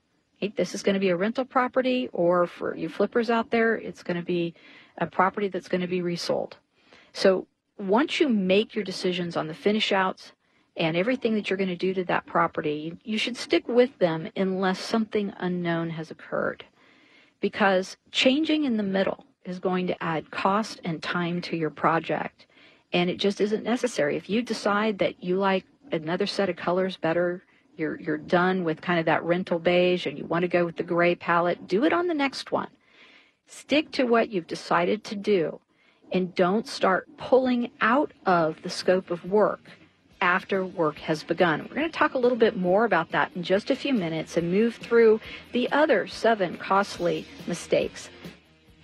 This 0.55 0.73
is 0.73 0.81
going 0.81 0.95
to 0.95 0.99
be 0.99 1.09
a 1.09 1.15
rental 1.15 1.45
property, 1.45 2.09
or 2.13 2.47
for 2.47 2.75
you 2.75 2.89
flippers 2.89 3.29
out 3.29 3.51
there, 3.51 3.75
it's 3.75 4.01
going 4.01 4.17
to 4.17 4.25
be 4.25 4.55
a 4.97 5.05
property 5.05 5.49
that's 5.49 5.67
going 5.67 5.81
to 5.81 5.87
be 5.87 6.01
resold. 6.01 6.57
So 7.13 7.45
once 7.77 8.19
you 8.19 8.29
make 8.29 8.75
your 8.75 8.83
decisions 8.83 9.35
on 9.35 9.47
the 9.47 9.53
finish 9.53 9.91
outs 9.91 10.33
and 10.77 10.95
everything 10.95 11.35
that 11.35 11.49
you're 11.49 11.57
going 11.57 11.69
to 11.69 11.75
do 11.75 11.93
to 11.93 12.03
that 12.05 12.25
property, 12.25 12.97
you 13.03 13.17
should 13.17 13.37
stick 13.37 13.67
with 13.67 13.97
them 13.99 14.29
unless 14.35 14.79
something 14.79 15.33
unknown 15.37 15.89
has 15.89 16.11
occurred. 16.11 16.65
Because 17.39 17.97
changing 18.11 18.65
in 18.65 18.77
the 18.77 18.83
middle 18.83 19.25
is 19.45 19.59
going 19.59 19.87
to 19.87 20.03
add 20.03 20.31
cost 20.31 20.79
and 20.83 21.01
time 21.01 21.41
to 21.41 21.57
your 21.57 21.71
project. 21.71 22.45
And 22.93 23.09
it 23.09 23.17
just 23.17 23.41
isn't 23.41 23.63
necessary. 23.63 24.15
If 24.15 24.29
you 24.29 24.41
decide 24.41 24.99
that 24.99 25.23
you 25.23 25.37
like 25.37 25.65
another 25.91 26.27
set 26.27 26.49
of 26.49 26.55
colors 26.55 26.97
better, 26.97 27.43
you're, 27.75 27.99
you're 27.99 28.17
done 28.17 28.63
with 28.63 28.81
kind 28.81 28.99
of 28.99 29.05
that 29.07 29.23
rental 29.23 29.59
beige 29.59 30.05
and 30.05 30.17
you 30.17 30.25
want 30.25 30.43
to 30.43 30.47
go 30.47 30.65
with 30.65 30.75
the 30.75 30.83
gray 30.83 31.15
palette, 31.15 31.67
do 31.67 31.83
it 31.83 31.93
on 31.93 32.07
the 32.07 32.13
next 32.13 32.51
one. 32.51 32.69
Stick 33.47 33.91
to 33.91 34.03
what 34.03 34.29
you've 34.29 34.47
decided 34.47 35.03
to 35.05 35.15
do 35.15 35.59
and 36.11 36.33
don't 36.35 36.67
start 36.67 37.07
pulling 37.17 37.71
out 37.81 38.11
of 38.25 38.61
the 38.63 38.69
scope 38.69 39.11
of 39.11 39.23
work 39.25 39.61
after 40.21 40.63
work 40.63 40.99
has 40.99 41.23
begun. 41.23 41.61
We're 41.63 41.75
going 41.75 41.91
to 41.91 41.97
talk 41.97 42.13
a 42.13 42.19
little 42.19 42.37
bit 42.37 42.55
more 42.55 42.85
about 42.85 43.11
that 43.11 43.31
in 43.35 43.43
just 43.43 43.71
a 43.71 43.75
few 43.75 43.93
minutes 43.93 44.37
and 44.37 44.51
move 44.51 44.75
through 44.75 45.19
the 45.51 45.71
other 45.71 46.07
seven 46.07 46.57
costly 46.57 47.25
mistakes 47.47 48.09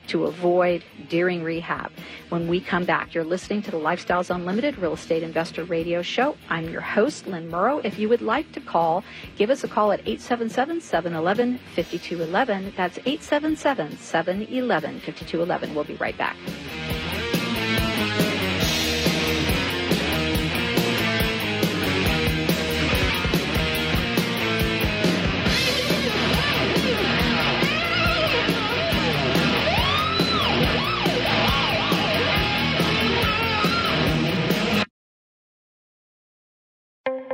to 0.08 0.26
avoid 0.26 0.84
during 1.10 1.44
rehab. 1.44 1.92
When 2.30 2.48
we 2.48 2.62
come 2.62 2.86
back, 2.86 3.14
you're 3.14 3.24
listening 3.24 3.62
to 3.64 3.72
the 3.72 3.78
Lifestyles 3.78 4.34
Unlimited 4.34 4.78
Real 4.78 4.94
Estate 4.94 5.22
Investor 5.22 5.66
Radio 5.66 6.02
Show. 6.02 6.38
I'm 6.50 6.70
your 6.70 6.82
host, 6.82 7.28
Lynn 7.28 7.52
Murrow. 7.52 7.84
If 7.84 8.00
you 8.00 8.10
would 8.10 8.22
like 8.22 8.52
to 8.54 8.62
call, 8.62 9.04
give 9.38 9.50
us 9.50 9.64
a 9.64 9.68
call 9.68 9.92
at 9.92 10.00
877 10.00 10.82
711 10.82 11.60
5211. 11.76 12.74
That's 12.76 12.98
877 13.00 13.98
711 13.98 15.00
5211. 15.02 15.76
We'll 15.76 15.84
be 15.84 15.96
right 15.96 16.18
back. 16.18 16.38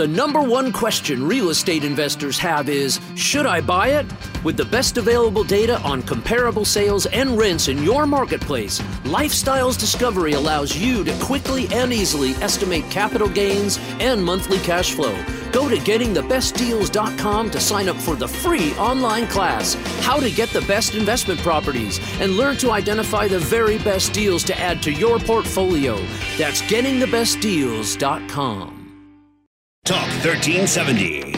The 0.00 0.08
number 0.08 0.40
one 0.40 0.72
question 0.72 1.28
real 1.28 1.50
estate 1.50 1.84
investors 1.84 2.38
have 2.38 2.70
is 2.70 2.98
Should 3.16 3.44
I 3.44 3.60
buy 3.60 3.88
it? 3.88 4.06
With 4.42 4.56
the 4.56 4.64
best 4.64 4.96
available 4.96 5.44
data 5.44 5.78
on 5.82 6.00
comparable 6.00 6.64
sales 6.64 7.04
and 7.04 7.36
rents 7.36 7.68
in 7.68 7.82
your 7.82 8.06
marketplace, 8.06 8.80
Lifestyles 9.04 9.78
Discovery 9.78 10.32
allows 10.32 10.74
you 10.74 11.04
to 11.04 11.12
quickly 11.18 11.68
and 11.70 11.92
easily 11.92 12.30
estimate 12.36 12.90
capital 12.90 13.28
gains 13.28 13.78
and 14.00 14.24
monthly 14.24 14.56
cash 14.60 14.94
flow. 14.94 15.14
Go 15.52 15.68
to 15.68 15.76
gettingthebestdeals.com 15.76 17.50
to 17.50 17.60
sign 17.60 17.90
up 17.90 17.96
for 17.96 18.16
the 18.16 18.28
free 18.28 18.72
online 18.76 19.26
class, 19.26 19.74
How 20.00 20.18
to 20.18 20.30
Get 20.30 20.48
the 20.48 20.62
Best 20.62 20.94
Investment 20.94 21.40
Properties, 21.40 22.00
and 22.20 22.38
learn 22.38 22.56
to 22.56 22.70
identify 22.70 23.28
the 23.28 23.38
very 23.38 23.76
best 23.76 24.14
deals 24.14 24.44
to 24.44 24.58
add 24.58 24.82
to 24.84 24.90
your 24.90 25.18
portfolio. 25.18 25.96
That's 26.38 26.62
gettingthebestdeals.com. 26.62 28.79
Talk 29.90 30.06
1370. 30.22 31.29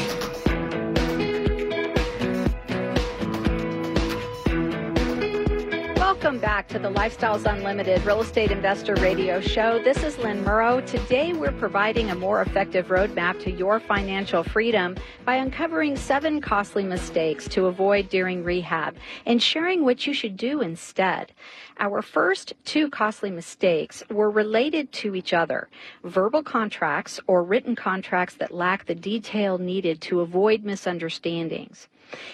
Back 6.62 6.68
to 6.68 6.78
the 6.78 6.92
Lifestyles 6.92 7.44
Unlimited 7.44 8.04
Real 8.04 8.20
Estate 8.20 8.52
Investor 8.52 8.94
Radio 8.96 9.40
Show. 9.40 9.82
This 9.82 10.04
is 10.04 10.16
Lynn 10.18 10.44
Murrow. 10.44 10.84
Today 10.86 11.32
we're 11.32 11.50
providing 11.50 12.10
a 12.10 12.14
more 12.14 12.40
effective 12.40 12.86
roadmap 12.86 13.40
to 13.40 13.50
your 13.50 13.80
financial 13.80 14.44
freedom 14.44 14.94
by 15.24 15.36
uncovering 15.36 15.96
seven 15.96 16.40
costly 16.40 16.84
mistakes 16.84 17.48
to 17.48 17.66
avoid 17.66 18.08
during 18.10 18.44
rehab 18.44 18.94
and 19.26 19.42
sharing 19.42 19.84
what 19.84 20.06
you 20.06 20.14
should 20.14 20.36
do 20.36 20.60
instead. 20.60 21.32
Our 21.80 22.00
first 22.00 22.52
two 22.64 22.88
costly 22.90 23.32
mistakes 23.32 24.04
were 24.08 24.30
related 24.30 24.92
to 24.92 25.16
each 25.16 25.32
other 25.32 25.68
verbal 26.04 26.44
contracts 26.44 27.18
or 27.26 27.42
written 27.42 27.74
contracts 27.74 28.36
that 28.36 28.54
lack 28.54 28.86
the 28.86 28.94
detail 28.94 29.58
needed 29.58 30.00
to 30.02 30.20
avoid 30.20 30.62
misunderstandings. 30.62 31.88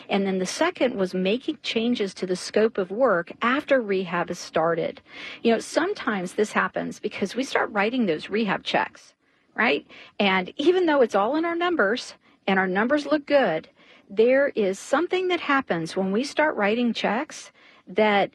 And 0.08 0.26
then 0.26 0.38
the 0.38 0.46
second 0.46 0.94
was 0.94 1.14
making 1.14 1.58
changes 1.62 2.14
to 2.14 2.26
the 2.26 2.36
scope 2.36 2.78
of 2.78 2.90
work 2.90 3.32
after 3.42 3.80
rehab 3.80 4.30
is 4.30 4.38
started. 4.38 5.00
You 5.42 5.52
know, 5.52 5.58
sometimes 5.58 6.34
this 6.34 6.52
happens 6.52 7.00
because 7.00 7.34
we 7.36 7.44
start 7.44 7.70
writing 7.70 8.06
those 8.06 8.30
rehab 8.30 8.64
checks, 8.64 9.14
right? 9.54 9.86
And 10.18 10.52
even 10.56 10.86
though 10.86 11.00
it's 11.00 11.14
all 11.14 11.36
in 11.36 11.44
our 11.44 11.56
numbers 11.56 12.14
and 12.46 12.58
our 12.58 12.68
numbers 12.68 13.06
look 13.06 13.26
good, 13.26 13.68
there 14.10 14.48
is 14.48 14.78
something 14.78 15.28
that 15.28 15.40
happens 15.40 15.96
when 15.96 16.12
we 16.12 16.24
start 16.24 16.56
writing 16.56 16.92
checks 16.92 17.52
that 17.86 18.30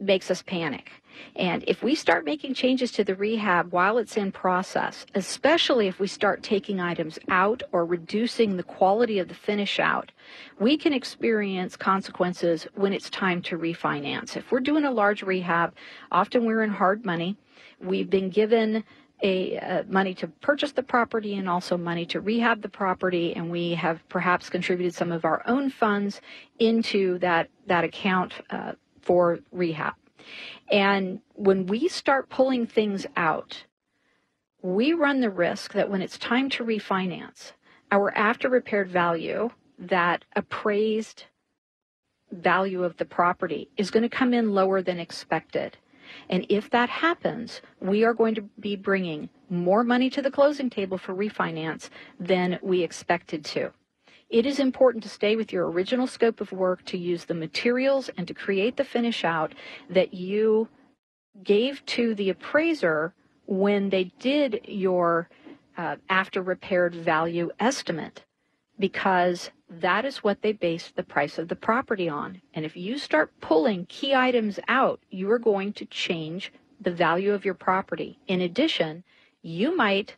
makes 0.00 0.30
us 0.30 0.42
panic. 0.42 0.90
And 1.34 1.64
if 1.66 1.82
we 1.82 1.94
start 1.94 2.24
making 2.24 2.54
changes 2.54 2.90
to 2.92 3.04
the 3.04 3.14
rehab 3.14 3.72
while 3.72 3.98
it's 3.98 4.16
in 4.16 4.32
process, 4.32 5.06
especially 5.14 5.86
if 5.86 5.98
we 6.00 6.06
start 6.06 6.42
taking 6.42 6.80
items 6.80 7.18
out 7.28 7.62
or 7.72 7.84
reducing 7.84 8.56
the 8.56 8.62
quality 8.62 9.18
of 9.18 9.28
the 9.28 9.34
finish 9.34 9.78
out, 9.78 10.12
we 10.58 10.76
can 10.76 10.92
experience 10.92 11.76
consequences 11.76 12.66
when 12.74 12.92
it's 12.92 13.10
time 13.10 13.42
to 13.42 13.58
refinance. 13.58 14.36
If 14.36 14.50
we're 14.50 14.60
doing 14.60 14.84
a 14.84 14.90
large 14.90 15.22
rehab, 15.22 15.74
often 16.10 16.44
we're 16.44 16.62
in 16.62 16.70
hard 16.70 17.04
money. 17.04 17.36
We've 17.80 18.10
been 18.10 18.30
given 18.30 18.84
a 19.22 19.58
uh, 19.58 19.82
money 19.88 20.14
to 20.14 20.26
purchase 20.26 20.72
the 20.72 20.82
property 20.82 21.36
and 21.36 21.48
also 21.48 21.76
money 21.76 22.04
to 22.06 22.20
rehab 22.20 22.60
the 22.60 22.68
property 22.68 23.34
and 23.34 23.50
we 23.50 23.72
have 23.72 24.06
perhaps 24.10 24.50
contributed 24.50 24.94
some 24.94 25.10
of 25.10 25.24
our 25.24 25.42
own 25.46 25.70
funds 25.70 26.20
into 26.58 27.18
that 27.18 27.48
that 27.66 27.82
account 27.82 28.34
uh, 28.50 28.72
for 29.00 29.38
rehab 29.52 29.94
and 30.70 31.20
when 31.34 31.66
we 31.66 31.88
start 31.88 32.28
pulling 32.28 32.66
things 32.66 33.06
out, 33.16 33.64
we 34.62 34.92
run 34.92 35.20
the 35.20 35.30
risk 35.30 35.72
that 35.74 35.90
when 35.90 36.02
it's 36.02 36.18
time 36.18 36.50
to 36.50 36.64
refinance, 36.64 37.52
our 37.92 38.16
after 38.16 38.48
repaired 38.48 38.88
value, 38.88 39.50
that 39.78 40.24
appraised 40.34 41.24
value 42.32 42.82
of 42.82 42.96
the 42.96 43.04
property, 43.04 43.68
is 43.76 43.90
going 43.90 44.02
to 44.02 44.08
come 44.08 44.34
in 44.34 44.52
lower 44.52 44.82
than 44.82 44.98
expected. 44.98 45.76
And 46.28 46.46
if 46.48 46.70
that 46.70 46.88
happens, 46.88 47.60
we 47.80 48.04
are 48.04 48.14
going 48.14 48.34
to 48.36 48.42
be 48.58 48.76
bringing 48.76 49.28
more 49.48 49.84
money 49.84 50.10
to 50.10 50.22
the 50.22 50.30
closing 50.30 50.70
table 50.70 50.98
for 50.98 51.14
refinance 51.14 51.88
than 52.18 52.58
we 52.62 52.82
expected 52.82 53.44
to. 53.46 53.72
It 54.28 54.44
is 54.44 54.58
important 54.58 55.04
to 55.04 55.08
stay 55.08 55.36
with 55.36 55.52
your 55.52 55.70
original 55.70 56.08
scope 56.08 56.40
of 56.40 56.50
work, 56.50 56.84
to 56.86 56.98
use 56.98 57.24
the 57.24 57.34
materials 57.34 58.10
and 58.16 58.26
to 58.26 58.34
create 58.34 58.76
the 58.76 58.84
finish 58.84 59.24
out 59.24 59.54
that 59.88 60.14
you 60.14 60.68
gave 61.44 61.84
to 61.86 62.14
the 62.14 62.30
appraiser 62.30 63.14
when 63.46 63.90
they 63.90 64.04
did 64.18 64.60
your 64.64 65.28
uh, 65.76 65.96
after 66.08 66.42
repaired 66.42 66.94
value 66.94 67.50
estimate 67.60 68.24
because 68.78 69.50
that 69.68 70.04
is 70.04 70.18
what 70.18 70.42
they 70.42 70.52
base 70.52 70.92
the 70.94 71.02
price 71.02 71.38
of 71.38 71.48
the 71.48 71.56
property 71.56 72.08
on. 72.08 72.40
And 72.52 72.64
if 72.64 72.76
you 72.76 72.98
start 72.98 73.32
pulling 73.40 73.86
key 73.86 74.14
items 74.14 74.58
out, 74.68 75.00
you 75.10 75.30
are 75.30 75.38
going 75.38 75.72
to 75.74 75.86
change 75.86 76.52
the 76.80 76.90
value 76.90 77.32
of 77.32 77.44
your 77.44 77.54
property. 77.54 78.18
In 78.26 78.40
addition, 78.40 79.04
you 79.42 79.76
might 79.76 80.16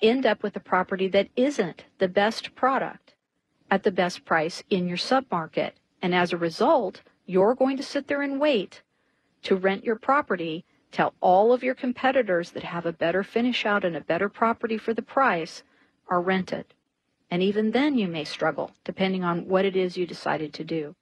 end 0.00 0.26
up 0.26 0.42
with 0.42 0.54
a 0.54 0.60
property 0.60 1.08
that 1.08 1.28
isn't 1.34 1.84
the 1.98 2.08
best 2.08 2.54
product 2.54 3.14
at 3.70 3.82
the 3.82 3.90
best 3.90 4.24
price 4.24 4.62
in 4.70 4.88
your 4.88 4.96
submarket. 4.96 5.72
And 6.00 6.14
as 6.14 6.32
a 6.32 6.36
result, 6.36 7.02
you're 7.26 7.54
going 7.54 7.76
to 7.76 7.82
sit 7.82 8.08
there 8.08 8.22
and 8.22 8.40
wait 8.40 8.82
to 9.42 9.56
rent 9.56 9.84
your 9.84 9.96
property 9.96 10.64
Tell 10.90 11.14
all 11.20 11.52
of 11.52 11.62
your 11.62 11.74
competitors 11.74 12.52
that 12.52 12.62
have 12.62 12.86
a 12.86 12.92
better 12.92 13.22
finish 13.22 13.66
out 13.66 13.84
and 13.84 13.94
a 13.94 14.00
better 14.00 14.28
property 14.28 14.78
for 14.78 14.94
the 14.94 15.02
price 15.02 15.62
are 16.08 16.20
rented. 16.20 16.64
And 17.30 17.42
even 17.42 17.72
then 17.72 17.98
you 17.98 18.08
may 18.08 18.24
struggle, 18.24 18.72
depending 18.84 19.22
on 19.22 19.46
what 19.46 19.66
it 19.66 19.76
is 19.76 19.98
you 19.98 20.06
decided 20.06 20.54
to 20.54 20.64
do. 20.64 20.94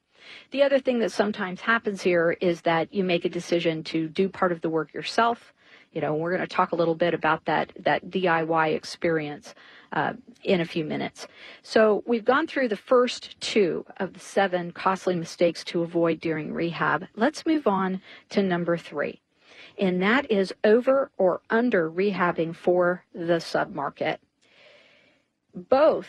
The 0.51 0.65
other 0.65 0.81
thing 0.81 0.99
that 0.99 1.13
sometimes 1.13 1.61
happens 1.61 2.03
here 2.03 2.37
is 2.41 2.63
that 2.63 2.93
you 2.93 3.05
make 3.05 3.25
a 3.25 3.29
decision 3.29 3.85
to 3.85 4.09
do 4.09 4.29
part 4.29 4.51
of 4.51 4.61
the 4.61 4.69
work 4.69 4.93
yourself. 4.93 5.55
You 5.93 6.01
know, 6.01 6.15
we're 6.15 6.37
going 6.37 6.47
to 6.47 6.53
talk 6.53 6.73
a 6.73 6.77
little 6.77 6.97
bit 6.97 7.15
about 7.15 7.45
that, 7.45 7.73
that 7.79 8.11
DIY 8.11 8.75
experience 8.75 9.55
uh, 9.93 10.14
in 10.43 10.61
a 10.61 10.64
few 10.64 10.85
minutes. 10.85 11.26
So 11.62 12.02
we've 12.07 12.25
gone 12.25 12.47
through 12.47 12.69
the 12.69 12.76
first 12.76 13.40
two 13.40 13.85
of 13.99 14.12
the 14.12 14.21
seven 14.21 14.73
costly 14.73 15.16
mistakes 15.16 15.64
to 15.64 15.83
avoid 15.83 16.21
during 16.21 16.52
rehab. 16.52 17.07
Let's 17.14 17.47
move 17.47 17.66
on 17.66 18.00
to 18.31 18.43
number 18.43 18.76
three 18.76 19.21
and 19.78 20.02
that 20.02 20.31
is 20.31 20.55
over 20.64 21.11
or 21.19 21.40
under 21.50 21.90
rehabbing 21.90 22.55
for 22.55 23.05
the 23.14 23.38
submarket. 23.38 24.19
Both 25.55 26.09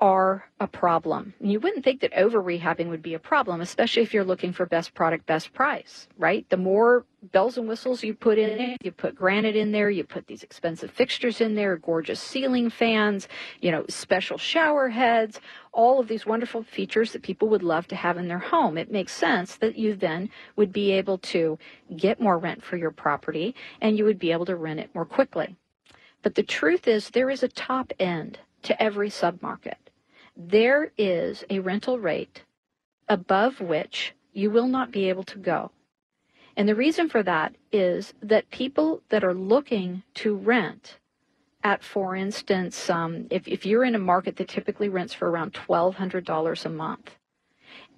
are 0.00 0.44
a 0.60 0.66
problem. 0.66 1.34
You 1.40 1.60
wouldn't 1.60 1.84
think 1.84 2.00
that 2.00 2.12
over 2.14 2.42
rehabbing 2.42 2.88
would 2.88 3.02
be 3.02 3.14
a 3.14 3.18
problem, 3.18 3.60
especially 3.60 4.02
if 4.02 4.12
you're 4.12 4.24
looking 4.24 4.52
for 4.52 4.66
best 4.66 4.94
product, 4.94 5.26
best 5.26 5.52
price, 5.52 6.08
right? 6.18 6.48
The 6.48 6.56
more 6.56 7.04
bells 7.22 7.58
and 7.58 7.68
whistles 7.68 8.02
you 8.02 8.14
put 8.14 8.38
in 8.38 8.56
there, 8.56 8.76
you 8.82 8.92
put 8.92 9.14
granite 9.14 9.56
in 9.56 9.72
there, 9.72 9.90
you 9.90 10.04
put 10.04 10.26
these 10.26 10.42
expensive 10.42 10.90
fixtures 10.90 11.40
in 11.40 11.54
there, 11.54 11.76
gorgeous 11.76 12.20
ceiling 12.20 12.70
fans, 12.70 13.28
you 13.60 13.70
know, 13.70 13.84
special 13.88 14.38
shower 14.38 14.88
heads, 14.88 15.40
all 15.72 16.00
of 16.00 16.08
these 16.08 16.26
wonderful 16.26 16.62
features 16.62 17.12
that 17.12 17.22
people 17.22 17.48
would 17.48 17.62
love 17.62 17.86
to 17.88 17.96
have 17.96 18.16
in 18.16 18.28
their 18.28 18.38
home. 18.38 18.78
It 18.78 18.90
makes 18.90 19.12
sense 19.12 19.56
that 19.56 19.76
you 19.76 19.94
then 19.94 20.30
would 20.56 20.72
be 20.72 20.92
able 20.92 21.18
to 21.18 21.58
get 21.96 22.20
more 22.20 22.38
rent 22.38 22.62
for 22.62 22.76
your 22.76 22.90
property 22.90 23.54
and 23.80 23.98
you 23.98 24.04
would 24.04 24.18
be 24.18 24.32
able 24.32 24.46
to 24.46 24.56
rent 24.56 24.80
it 24.80 24.94
more 24.94 25.06
quickly. 25.06 25.56
But 26.22 26.34
the 26.34 26.42
truth 26.42 26.88
is 26.88 27.10
there 27.10 27.30
is 27.30 27.42
a 27.42 27.48
top 27.48 27.92
end 27.98 28.38
to 28.62 28.82
every 28.82 29.10
submarket 29.10 29.76
there 30.36 30.92
is 30.98 31.44
a 31.48 31.60
rental 31.60 31.98
rate 31.98 32.42
above 33.08 33.60
which 33.60 34.14
you 34.32 34.50
will 34.50 34.66
not 34.66 34.90
be 34.90 35.08
able 35.08 35.24
to 35.24 35.38
go. 35.38 35.70
And 36.56 36.68
the 36.68 36.74
reason 36.74 37.08
for 37.08 37.22
that 37.22 37.54
is 37.72 38.14
that 38.22 38.50
people 38.50 39.02
that 39.10 39.24
are 39.24 39.34
looking 39.34 40.02
to 40.14 40.34
rent 40.34 40.98
at, 41.62 41.82
for 41.82 42.14
instance, 42.16 42.88
um, 42.88 43.26
if, 43.30 43.46
if 43.48 43.66
you're 43.66 43.84
in 43.84 43.94
a 43.94 43.98
market 43.98 44.36
that 44.36 44.48
typically 44.48 44.88
rents 44.88 45.12
for 45.12 45.30
around 45.30 45.52
$1,200 45.52 46.64
a 46.64 46.68
month, 46.68 47.16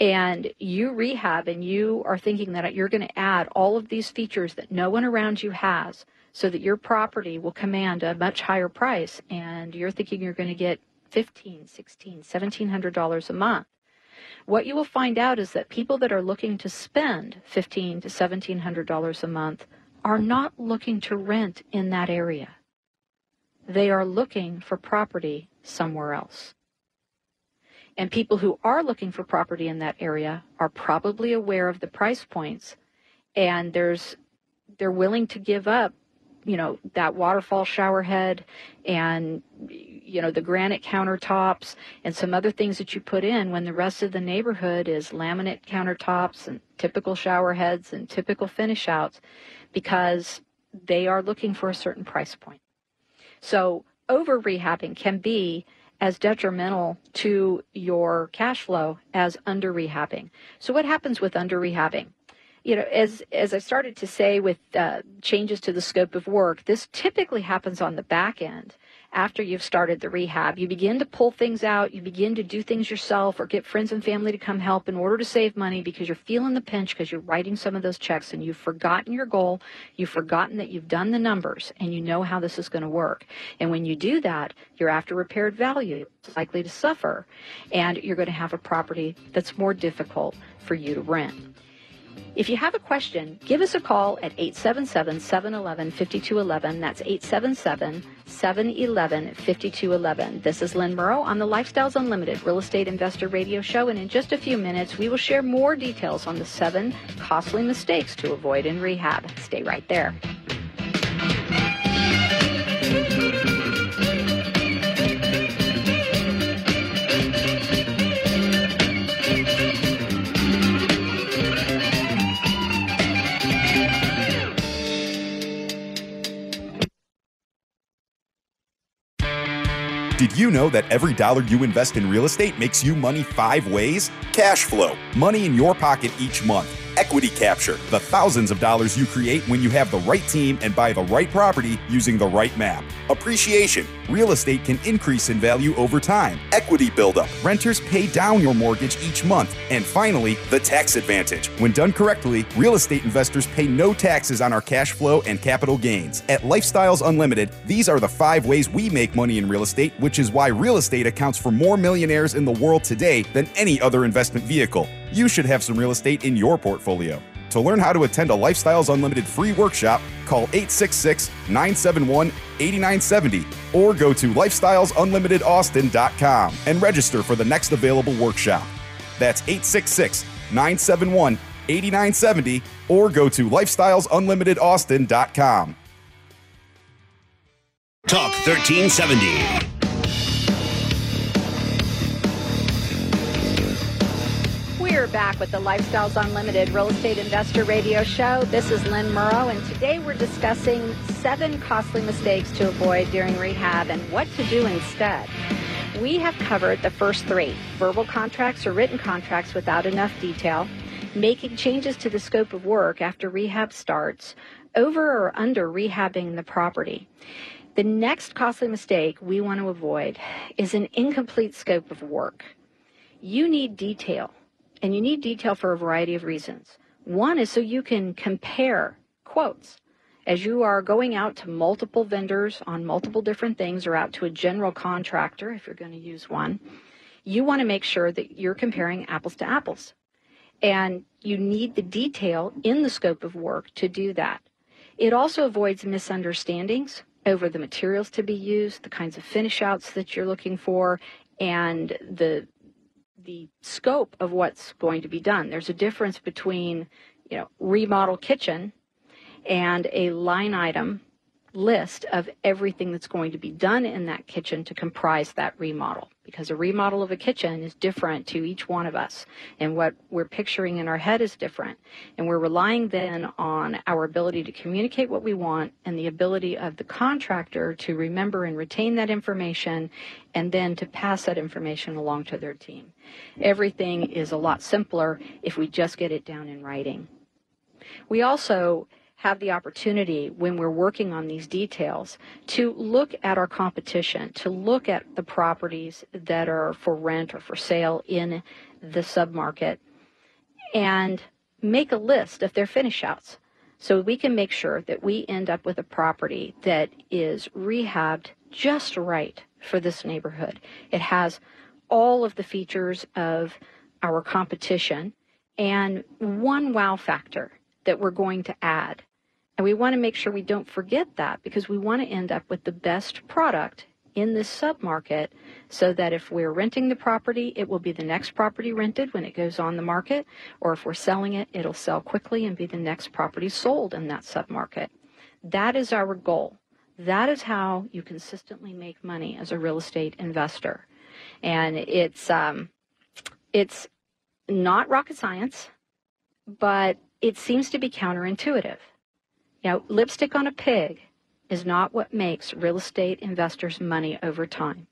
and 0.01 0.53
you 0.59 0.93
rehab 0.93 1.49
and 1.49 1.65
you 1.65 2.03
are 2.07 2.19
thinking 2.19 2.53
that 2.53 2.75
you're 2.75 2.89
going 2.89 3.07
to 3.07 3.19
add 3.19 3.49
all 3.49 3.77
of 3.77 3.89
these 3.89 4.11
features 4.11 4.55
that 4.55 4.71
no 4.71 4.91
one 4.91 5.05
around 5.05 5.43
you 5.43 5.51
has 5.51 6.05
so 6.33 6.49
that 6.49 6.61
your 6.61 6.77
property 6.77 7.39
will 7.39 7.53
command 7.53 8.03
a 8.03 8.15
much 8.15 8.41
higher 8.41 8.69
price 8.69 9.21
and 9.29 9.75
you're 9.75 9.91
thinking 9.91 10.21
you're 10.21 10.33
going 10.33 10.49
to 10.49 10.55
get 10.55 10.81
15, 11.11 11.67
16, 11.67 12.13
1700 12.15 12.95
dollars 12.95 13.31
a 13.31 13.33
month. 13.33 13.67
What 14.47 14.67
you 14.67 14.75
will 14.75 14.85
find 14.85 15.19
out 15.19 15.39
is 15.39 15.53
that 15.53 15.69
people 15.69 15.99
that 15.99 16.13
are 16.13 16.23
looking 16.23 16.59
to 16.59 16.69
spend 16.69 17.41
15 17.45 18.01
to 18.03 18.09
1700 18.09 18.87
dollars 18.87 19.23
a 19.23 19.29
month 19.29 19.67
are 20.05 20.19
not 20.19 20.53
looking 20.59 21.01
to 21.03 21.17
rent 21.17 21.63
in 21.73 21.91
that 21.91 22.11
area. 22.11 22.49
They 23.69 23.91
are 23.91 24.05
looking 24.05 24.61
for 24.61 24.77
property 24.77 25.49
somewhere 25.63 26.15
else. 26.15 26.55
And 27.97 28.11
people 28.11 28.39
who 28.39 28.59
are 28.63 28.83
looking 28.83 29.11
for 29.11 29.25
property 29.25 29.69
in 29.69 29.81
that 29.81 29.97
area 30.01 30.45
are 30.59 30.69
probably 30.69 31.33
aware 31.33 31.69
of 31.69 31.81
the 31.81 31.89
price 31.89 32.25
points 32.25 32.77
and 33.35 33.73
there's 33.73 34.17
they're 34.79 34.91
willing 34.91 35.27
to 35.29 35.39
give 35.39 35.69
up 35.69 35.93
you 36.45 36.57
know 36.57 36.79
that 36.95 37.15
waterfall 37.15 37.65
shower 37.65 38.03
head 38.03 38.45
and 38.85 39.43
you 40.09 40.23
know 40.23 40.31
the 40.31 40.41
granite 40.41 40.83
countertops 40.83 41.77
and 42.03 42.17
some 42.17 42.33
other 42.33 42.51
things 42.51 42.79
that 42.79 42.95
you 42.95 43.01
put 43.01 43.25
in 43.25 43.51
when 43.51 43.65
the 43.65 43.73
rest 43.73 44.03
of 44.03 44.13
the 44.13 44.21
neighborhood 44.21 44.89
is 44.89 45.11
laminate 45.11 45.65
countertops 45.67 46.49
and 46.49 46.61
typical 46.79 47.15
shower 47.15 47.55
heads 47.55 47.93
and 47.93 48.09
typical 48.09 48.49
finish 48.49 48.89
outs 48.89 49.21
because 49.73 50.41
they 50.87 51.07
are 51.07 51.23
looking 51.23 51.55
for 51.55 51.69
a 51.69 51.75
certain 51.75 52.05
price 52.05 52.35
point. 52.35 52.61
So 53.41 53.85
over 54.09 54.41
rehabbing 54.41 54.97
can 54.97 55.19
be 55.19 55.67
as 56.01 56.19
detrimental 56.19 56.97
to 57.13 57.63
your 57.73 58.29
cash 58.33 58.63
flow 58.63 58.99
as 59.13 59.37
under 59.47 59.73
rehabbing. 59.73 60.31
So 60.59 60.73
what 60.73 60.85
happens 60.85 61.21
with 61.21 61.37
under 61.37 61.61
rehabbing? 61.61 62.09
You 62.65 62.77
know, 62.77 62.85
as 62.93 63.23
as 63.33 63.55
I 63.55 63.59
started 63.59 63.97
to 63.97 64.07
say 64.07 64.41
with 64.41 64.59
uh, 64.75 65.03
changes 65.23 65.61
to 65.63 65.73
the 65.73 65.81
scope 65.81 66.15
of 66.15 66.27
work, 66.27 66.65
this 66.65 66.89
typically 66.93 67.43
happens 67.43 67.81
on 67.81 67.97
the 67.97 68.03
back 68.03 68.43
end 68.43 68.77
after 69.13 69.43
you've 69.43 69.63
started 69.63 70.01
the 70.01 70.11
rehab. 70.11 70.59
You 70.59 70.69
begin 70.69 70.99
to 70.99 71.07
pull 71.07 71.31
things 71.31 71.65
out, 71.65 71.95
you 71.95 72.03
begin 72.03 72.35
to 72.35 72.43
do 72.43 72.63
things 72.63 72.91
yourself, 72.91 73.41
or 73.41 73.47
get 73.47 73.65
friends 73.65 73.91
and 73.93 74.05
family 74.05 74.33
to 74.33 74.39
come 74.39 74.59
help 74.59 74.89
in 74.89 74.97
order 74.97 75.17
to 75.19 75.25
save 75.25 75.57
money 75.57 75.83
because 75.83 76.09
you're 76.09 76.15
feeling 76.17 76.55
the 76.55 76.61
pinch 76.61 76.95
because 76.95 77.11
you're 77.11 77.23
writing 77.23 77.57
some 77.57 77.75
of 77.75 77.83
those 77.83 77.99
checks 77.99 78.33
and 78.33 78.45
you've 78.45 78.57
forgotten 78.57 79.13
your 79.13 79.27
goal, 79.27 79.61
you've 79.97 80.11
forgotten 80.11 80.57
that 80.59 80.69
you've 80.69 80.89
done 80.89 81.11
the 81.11 81.19
numbers, 81.19 81.73
and 81.81 81.95
you 81.95 82.01
know 82.01 82.23
how 82.23 82.39
this 82.39 82.59
is 82.59 82.69
going 82.69 82.83
to 82.83 82.89
work. 82.89 83.25
And 83.61 83.71
when 83.71 83.85
you 83.85 83.97
do 83.97 84.21
that, 84.21 84.53
your 84.77 84.89
after 84.89 85.15
repaired 85.15 85.57
value 85.57 86.07
likely 86.37 86.63
to 86.63 86.69
suffer, 86.69 87.27
and 87.73 87.97
you're 87.99 88.17
going 88.17 88.27
to 88.27 88.33
have 88.33 88.53
a 88.53 88.59
property 88.59 89.17
that's 89.33 89.57
more 89.57 89.73
difficult 89.73 90.35
for 90.59 90.75
you 90.75 90.95
to 90.95 91.01
rent. 91.01 91.35
If 92.35 92.49
you 92.49 92.57
have 92.57 92.75
a 92.75 92.79
question, 92.79 93.39
give 93.45 93.61
us 93.61 93.75
a 93.75 93.81
call 93.81 94.19
at 94.23 94.33
877 94.39 95.21
711 95.21 95.91
5211. 95.91 96.81
That's 96.81 97.01
877 97.01 98.05
711 98.27 99.35
5211. 99.35 100.41
This 100.43 100.63
is 100.63 100.75
Lynn 100.75 100.95
Murrow 100.95 101.21
on 101.21 101.39
the 101.39 101.47
Lifestyles 101.47 101.97
Unlimited 101.97 102.45
Real 102.45 102.59
Estate 102.59 102.89
Investor 102.89 103.29
Radio 103.29 103.61
Show. 103.61 103.89
And 103.89 103.99
in 103.99 104.09
just 104.09 104.33
a 104.33 104.39
few 104.39 104.57
minutes, 104.57 104.99
we 104.99 105.09
will 105.09 105.17
share 105.17 105.43
more 105.43 105.75
details 105.75 106.27
on 106.27 106.39
the 106.39 106.45
seven 106.45 106.95
costly 107.19 107.63
mistakes 107.63 108.15
to 108.17 108.33
avoid 108.33 108.67
in 108.67 108.81
rehab. 108.81 109.29
Stay 109.39 109.63
right 109.63 109.87
there. 109.89 110.15
You 130.39 130.51
know 130.51 130.69
that 130.71 130.89
every 130.91 131.13
dollar 131.13 131.43
you 131.43 131.65
invest 131.65 131.97
in 131.97 132.09
real 132.09 132.25
estate 132.25 132.59
makes 132.59 132.85
you 132.85 132.95
money 132.95 133.23
five 133.23 133.67
ways? 133.67 134.11
Cash 134.33 134.65
flow, 134.65 134.97
money 135.17 135.45
in 135.45 135.55
your 135.55 135.75
pocket 135.75 136.13
each 136.21 136.45
month 136.45 136.69
Equity 136.99 137.29
Capture, 137.29 137.79
the 137.91 138.01
thousands 138.01 138.51
of 138.51 138.59
dollars 138.59 138.99
you 138.99 139.07
create 139.07 139.43
when 139.49 139.63
you 139.63 139.71
have 139.71 139.89
the 139.93 139.99
right 139.99 140.27
team 140.27 140.59
and 140.63 140.75
buy 140.75 140.93
the 140.93 141.05
right 141.05 141.31
property 141.31 141.79
using 141.89 142.19
the 142.19 142.27
right 142.27 142.57
map. 142.59 142.83
Appreciation, 143.09 143.87
real 144.09 144.33
estate 144.33 144.65
can 144.65 144.79
increase 144.85 145.29
in 145.29 145.39
value 145.39 145.75
over 145.77 146.01
time. 146.01 146.39
Equity 146.53 146.91
buildup, 146.91 147.29
renters 147.43 147.81
pay 147.81 148.07
down 148.07 148.41
your 148.41 148.55
mortgage 148.55 148.97
each 149.03 149.25
month. 149.25 149.57
And 149.71 149.85
finally, 149.85 150.35
the 150.51 150.61
tax 150.61 150.97
advantage. 150.97 151.49
When 151.59 151.73
done 151.73 151.93
correctly, 151.93 152.47
real 152.57 152.75
estate 152.75 153.05
investors 153.05 153.47
pay 153.47 153.67
no 153.67 153.95
taxes 153.95 154.41
on 154.41 154.53
our 154.53 154.63
cash 154.63 154.93
flow 154.93 155.23
and 155.23 155.41
capital 155.41 155.79
gains. 155.79 156.23
At 156.29 156.43
Lifestyles 156.43 157.07
Unlimited, 157.07 157.51
these 157.67 157.89
are 157.89 158.01
the 158.01 158.09
five 158.09 158.47
ways 158.47 158.69
we 158.69 158.91
make 158.91 159.15
money 159.15 159.39
in 159.39 159.49
real 159.49 159.63
estate, 159.63 159.93
which 159.99 160.19
is 160.19 160.31
why 160.31 160.49
real 160.49 160.77
estate 160.77 161.07
accounts 161.07 161.39
for 161.39 161.51
more 161.51 161.77
millionaires 161.77 162.35
in 162.35 162.45
the 162.45 162.53
world 162.53 162.85
today 162.85 163.23
than 163.33 163.47
any 163.57 163.81
other 163.81 164.05
investment 164.05 164.47
vehicle 164.47 164.89
you 165.13 165.29
should 165.29 165.47
have 165.47 165.63
some 165.63 165.77
real 165.77 165.91
estate 165.91 166.25
in 166.25 166.37
your 166.37 166.59
portfolio. 166.59 167.21
To 167.51 167.61
learn 167.61 167.79
how 167.79 167.93
to 167.93 168.05
attend 168.05 168.31
a 168.31 168.35
Lifestyles 168.35 168.91
Unlimited 168.93 169.27
free 169.27 169.53
workshop, 169.53 170.01
call 170.27 170.45
866 170.53 171.31
971 171.49 172.29
8970 172.61 173.47
or 173.73 173.95
go 173.95 174.13
to 174.13 174.33
lifestylesunlimitedaustin.com 174.33 176.55
and 176.67 176.83
register 176.83 177.23
for 177.23 177.37
the 177.37 177.45
next 177.45 177.71
available 177.73 178.15
workshop. 178.17 178.67
That's 179.19 179.41
866 179.43 180.25
971 180.51 181.39
8970 181.69 182.63
or 182.89 183.11
go 183.11 183.29
to 183.29 183.49
lifestylesunlimitedaustin.com. 183.49 185.77
Talk 188.07 188.33
1370. 188.47 189.78
We're 195.09 195.13
back 195.13 195.41
with 195.41 195.53
the 195.53 195.59
Lifestyles 195.59 196.23
Unlimited 196.23 196.69
Real 196.69 196.91
Estate 196.91 197.17
Investor 197.17 197.65
Radio 197.65 198.03
Show. 198.03 198.43
This 198.43 198.71
is 198.71 198.85
Lynn 198.89 199.07
Murrow, 199.07 199.51
and 199.51 199.67
today 199.73 199.99
we're 199.99 200.13
discussing 200.13 200.95
seven 201.15 201.59
costly 201.63 202.03
mistakes 202.03 202.53
to 202.59 202.69
avoid 202.69 203.11
during 203.11 203.35
rehab 203.39 203.89
and 203.89 204.03
what 204.13 204.29
to 204.33 204.45
do 204.49 204.67
instead. 204.67 205.27
We 206.03 206.19
have 206.19 206.35
covered 206.35 206.83
the 206.83 206.91
first 206.91 207.25
three 207.25 207.57
verbal 207.79 208.05
contracts 208.05 208.67
or 208.67 208.75
written 208.75 208.99
contracts 208.99 209.55
without 209.55 209.87
enough 209.87 210.13
detail, 210.21 210.69
making 211.15 211.57
changes 211.57 211.97
to 211.97 212.11
the 212.11 212.21
scope 212.21 212.53
of 212.53 212.67
work 212.67 213.01
after 213.01 213.31
rehab 213.31 213.73
starts, 213.73 214.35
over 214.77 215.11
or 215.11 215.33
under 215.37 215.71
rehabbing 215.71 216.37
the 216.37 216.43
property. 216.43 217.09
The 217.77 217.85
next 217.85 218.35
costly 218.35 218.69
mistake 218.69 219.17
we 219.23 219.41
want 219.41 219.59
to 219.61 219.71
avoid 219.71 220.19
is 220.59 220.75
an 220.75 220.87
incomplete 220.93 221.55
scope 221.55 221.91
of 221.91 222.03
work. 222.03 222.45
You 223.23 223.49
need 223.49 223.75
detail, 223.79 224.31
and 224.83 224.95
you 224.95 225.01
need 225.01 225.21
detail 225.21 225.55
for 225.55 225.73
a 225.73 225.79
variety 225.79 226.15
of 226.15 226.25
reasons. 226.25 226.79
One 227.05 227.39
is 227.39 227.51
so 227.51 227.61
you 227.61 227.83
can 227.83 228.15
compare 228.15 228.99
quotes. 229.25 229.79
As 230.27 230.45
you 230.45 230.63
are 230.63 230.83
going 230.83 231.15
out 231.15 231.37
to 231.37 231.49
multiple 231.49 232.05
vendors 232.05 232.61
on 232.67 232.85
multiple 232.85 233.23
different 233.23 233.57
things 233.57 233.87
or 233.87 233.95
out 233.95 234.13
to 234.15 234.27
a 234.27 234.31
general 234.31 234.73
contractor, 234.73 235.53
if 235.53 235.67
you're 235.67 235.75
going 235.75 235.93
to 235.93 235.97
use 235.97 236.29
one, 236.29 236.61
you 237.25 237.45
want 237.45 237.61
to 237.61 237.67
make 237.67 237.85
sure 237.85 238.13
that 238.13 238.39
you're 238.39 238.55
comparing 238.55 239.07
apples 239.07 239.37
to 239.37 239.49
apples. 239.49 239.95
And 240.63 241.05
you 241.23 241.39
need 241.39 241.75
the 241.75 241.83
detail 241.83 242.53
in 242.63 242.83
the 242.83 242.91
scope 242.91 243.25
of 243.25 243.35
work 243.35 243.73
to 243.77 243.89
do 243.89 244.13
that. 244.15 244.43
It 244.99 245.13
also 245.13 245.47
avoids 245.47 245.85
misunderstandings 245.85 247.05
over 247.25 247.49
the 247.49 247.59
materials 247.59 248.11
to 248.11 248.23
be 248.23 248.35
used, 248.35 248.83
the 248.83 248.89
kinds 248.89 249.17
of 249.17 249.25
finish 249.25 249.63
outs 249.63 249.93
that 249.93 250.15
you're 250.17 250.27
looking 250.27 250.57
for, 250.57 251.01
and 251.41 251.97
the 252.01 252.47
the 253.25 253.49
scope 253.61 254.17
of 254.21 254.33
what's 254.33 254.73
going 254.75 255.03
to 255.03 255.09
be 255.09 255.21
done. 255.21 255.51
There's 255.51 255.69
a 255.69 255.75
difference 255.75 256.19
between, 256.19 256.87
you 257.31 257.39
know, 257.39 257.49
remodel 257.59 258.17
kitchen 258.17 258.73
and 259.49 259.87
a 259.93 260.11
line 260.11 260.55
item 260.55 261.01
list 261.55 262.05
of 262.13 262.29
everything 262.45 262.93
that's 262.93 263.07
going 263.07 263.33
to 263.33 263.39
be 263.39 263.51
done 263.51 263.87
in 263.87 264.07
that 264.07 264.27
kitchen 264.27 264.65
to 264.65 264.75
comprise 264.75 265.33
that 265.33 265.55
remodel. 265.59 266.09
Because 266.25 266.51
a 266.51 266.57
remodel 266.57 267.03
of 267.03 267.11
a 267.11 267.17
kitchen 267.17 267.63
is 267.63 267.75
different 267.75 268.27
to 268.29 268.45
each 268.45 268.69
one 268.69 268.87
of 268.87 268.95
us. 268.95 269.25
And 269.59 269.75
what 269.75 269.95
we're 270.11 270.27
picturing 270.27 270.77
in 270.77 270.87
our 270.87 270.99
head 270.99 271.23
is 271.23 271.37
different. 271.37 271.79
And 272.19 272.27
we're 272.27 272.39
relying 272.39 272.89
then 272.89 273.33
on 273.39 273.79
our 273.87 274.05
ability 274.05 274.45
to 274.45 274.53
communicate 274.53 275.09
what 275.09 275.23
we 275.23 275.33
want 275.33 275.73
and 275.87 275.99
the 275.99 276.07
ability 276.07 276.59
of 276.59 276.77
the 276.77 276.85
contractor 276.85 277.75
to 277.77 277.97
remember 277.97 278.45
and 278.45 278.57
retain 278.57 278.95
that 278.97 279.09
information 279.09 279.91
and 280.35 280.53
then 280.53 280.77
to 280.77 280.87
pass 280.87 281.25
that 281.25 281.39
information 281.39 281.97
along 281.97 282.25
to 282.25 282.37
their 282.37 282.55
team. 282.55 282.93
Everything 283.41 284.05
is 284.11 284.33
a 284.33 284.37
lot 284.37 284.61
simpler 284.61 285.19
if 285.43 285.57
we 285.57 285.67
just 285.67 285.97
get 285.97 286.13
it 286.13 286.27
down 286.27 286.47
in 286.49 286.63
writing. 286.63 287.09
We 288.11 288.21
also 288.21 288.87
have 289.19 289.41
the 289.41 289.51
opportunity 289.51 290.31
when 290.31 290.57
we're 290.57 290.71
working 290.71 291.13
on 291.13 291.27
these 291.27 291.49
details 291.49 292.19
to 292.47 292.73
look 292.75 293.17
at 293.25 293.37
our 293.37 293.49
competition, 293.49 294.33
to 294.33 294.49
look 294.49 294.89
at 294.89 295.05
the 295.17 295.23
properties 295.25 296.05
that 296.13 296.49
are 296.49 296.73
for 296.73 296.95
rent 296.95 297.35
or 297.35 297.41
for 297.41 297.57
sale 297.57 298.01
in 298.07 298.41
the 298.81 299.01
submarket 299.01 299.79
and 300.73 301.21
make 301.61 301.91
a 301.91 301.97
list 301.97 302.45
of 302.45 302.53
their 302.53 302.67
finish 302.67 303.03
outs 303.03 303.39
so 303.77 304.01
we 304.01 304.17
can 304.17 304.37
make 304.37 304.53
sure 304.53 304.83
that 304.83 305.03
we 305.03 305.25
end 305.29 305.51
up 305.51 305.65
with 305.65 305.79
a 305.79 305.83
property 305.83 306.55
that 306.63 306.89
is 307.11 307.49
rehabbed 307.57 308.29
just 308.53 308.97
right 308.97 309.43
for 309.61 309.81
this 309.81 310.05
neighborhood. 310.05 310.61
It 310.93 311.01
has 311.01 311.41
all 311.89 312.25
of 312.25 312.37
the 312.37 312.45
features 312.45 313.05
of 313.17 313.53
our 314.05 314.23
competition 314.23 315.13
and 315.59 316.05
one 316.21 316.73
wow 316.73 316.95
factor 316.95 317.51
that 317.83 317.99
we're 317.99 318.13
going 318.13 318.45
to 318.45 318.55
add 318.63 319.03
and 319.59 319.65
we 319.65 319.75
want 319.75 319.93
to 319.93 319.99
make 319.99 320.15
sure 320.15 320.33
we 320.33 320.41
don't 320.41 320.71
forget 320.71 321.09
that 321.17 321.43
because 321.43 321.69
we 321.69 321.77
want 321.77 322.01
to 322.01 322.09
end 322.09 322.31
up 322.31 322.45
with 322.49 322.63
the 322.63 322.73
best 322.73 323.27
product 323.27 323.87
in 324.15 324.33
this 324.33 324.49
submarket 324.49 325.29
so 325.69 325.93
that 325.93 326.13
if 326.13 326.31
we're 326.31 326.53
renting 326.53 326.89
the 326.89 326.97
property, 326.97 327.53
it 327.57 327.69
will 327.69 327.81
be 327.81 327.91
the 327.91 328.05
next 328.05 328.37
property 328.37 328.73
rented 328.73 329.13
when 329.13 329.25
it 329.25 329.35
goes 329.35 329.59
on 329.59 329.77
the 329.77 329.83
market, 329.83 330.27
or 330.61 330.73
if 330.73 330.87
we're 330.87 330.95
selling 330.95 331.35
it, 331.35 331.49
it'll 331.53 331.75
sell 331.75 332.01
quickly 332.01 332.47
and 332.47 332.57
be 332.57 332.67
the 332.67 332.77
next 332.77 333.13
property 333.13 333.49
sold 333.49 333.95
in 333.95 334.07
that 334.07 334.23
submarket. 334.23 334.89
That 335.43 335.75
is 335.75 335.93
our 335.93 336.15
goal. 336.15 336.57
That 336.97 337.29
is 337.29 337.43
how 337.43 337.87
you 337.91 338.03
consistently 338.03 338.73
make 338.73 339.03
money 339.03 339.37
as 339.41 339.51
a 339.51 339.59
real 339.59 339.79
estate 339.79 340.15
investor. 340.21 340.87
And 341.43 341.77
it's 341.77 342.31
um, 342.31 342.71
it's 343.53 343.89
not 344.49 344.89
rocket 344.89 345.17
science, 345.17 345.69
but 346.47 346.97
it 347.21 347.37
seems 347.37 347.71
to 347.71 347.79
be 347.79 347.91
counterintuitive. 347.91 348.79
Now, 349.65 349.83
lipstick 349.89 350.35
on 350.35 350.47
a 350.47 350.53
pig 350.53 351.01
is 351.49 351.65
not 351.65 351.93
what 351.93 352.15
makes 352.15 352.55
real 352.55 352.77
estate 352.77 353.19
investors 353.21 353.81
money 353.81 354.19
over 354.23 354.47
time. 354.47 354.87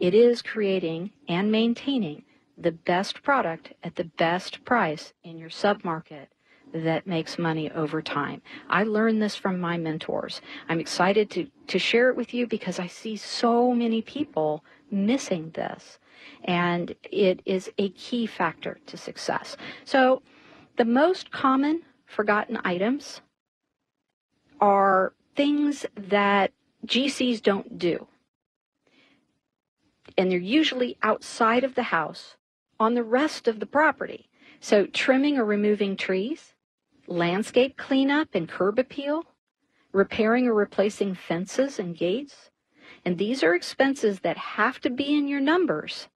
It 0.00 0.14
is 0.14 0.42
creating 0.42 1.10
and 1.28 1.50
maintaining 1.50 2.24
the 2.56 2.72
best 2.72 3.22
product 3.22 3.72
at 3.82 3.96
the 3.96 4.04
best 4.04 4.64
price 4.64 5.12
in 5.24 5.38
your 5.38 5.50
submarket 5.50 6.26
that 6.72 7.06
makes 7.06 7.38
money 7.38 7.70
over 7.70 8.02
time. 8.02 8.42
I 8.68 8.82
learned 8.82 9.22
this 9.22 9.36
from 9.36 9.60
my 9.60 9.76
mentors. 9.76 10.40
I'm 10.68 10.80
excited 10.80 11.30
to, 11.30 11.46
to 11.68 11.78
share 11.78 12.08
it 12.10 12.16
with 12.16 12.34
you 12.34 12.46
because 12.46 12.78
I 12.78 12.86
see 12.86 13.16
so 13.16 13.72
many 13.72 14.02
people 14.02 14.64
missing 14.90 15.50
this. 15.54 15.98
And 16.44 16.94
it 17.10 17.40
is 17.44 17.70
a 17.78 17.90
key 17.90 18.26
factor 18.26 18.78
to 18.86 18.96
success. 18.96 19.56
So, 19.84 20.22
the 20.76 20.84
most 20.84 21.30
common 21.30 21.82
forgotten 22.06 22.58
items 22.64 23.20
are 24.64 25.12
things 25.36 25.84
that 25.94 26.50
GCs 26.86 27.42
don't 27.42 27.78
do. 27.78 28.06
And 30.16 30.30
they're 30.30 30.38
usually 30.38 30.96
outside 31.02 31.64
of 31.64 31.74
the 31.74 31.82
house 31.82 32.36
on 32.80 32.94
the 32.94 33.02
rest 33.02 33.46
of 33.46 33.60
the 33.60 33.66
property. 33.66 34.30
So, 34.60 34.86
trimming 34.86 35.36
or 35.36 35.44
removing 35.44 35.98
trees, 35.98 36.54
landscape 37.06 37.76
cleanup 37.76 38.28
and 38.34 38.48
curb 38.48 38.78
appeal, 38.78 39.26
repairing 39.92 40.46
or 40.48 40.54
replacing 40.54 41.14
fences 41.14 41.78
and 41.78 41.94
gates. 41.94 42.50
And 43.04 43.18
these 43.18 43.42
are 43.42 43.54
expenses 43.54 44.20
that 44.20 44.38
have 44.38 44.80
to 44.80 44.88
be 44.88 45.14
in 45.14 45.28
your 45.28 45.40
numbers 45.40 46.08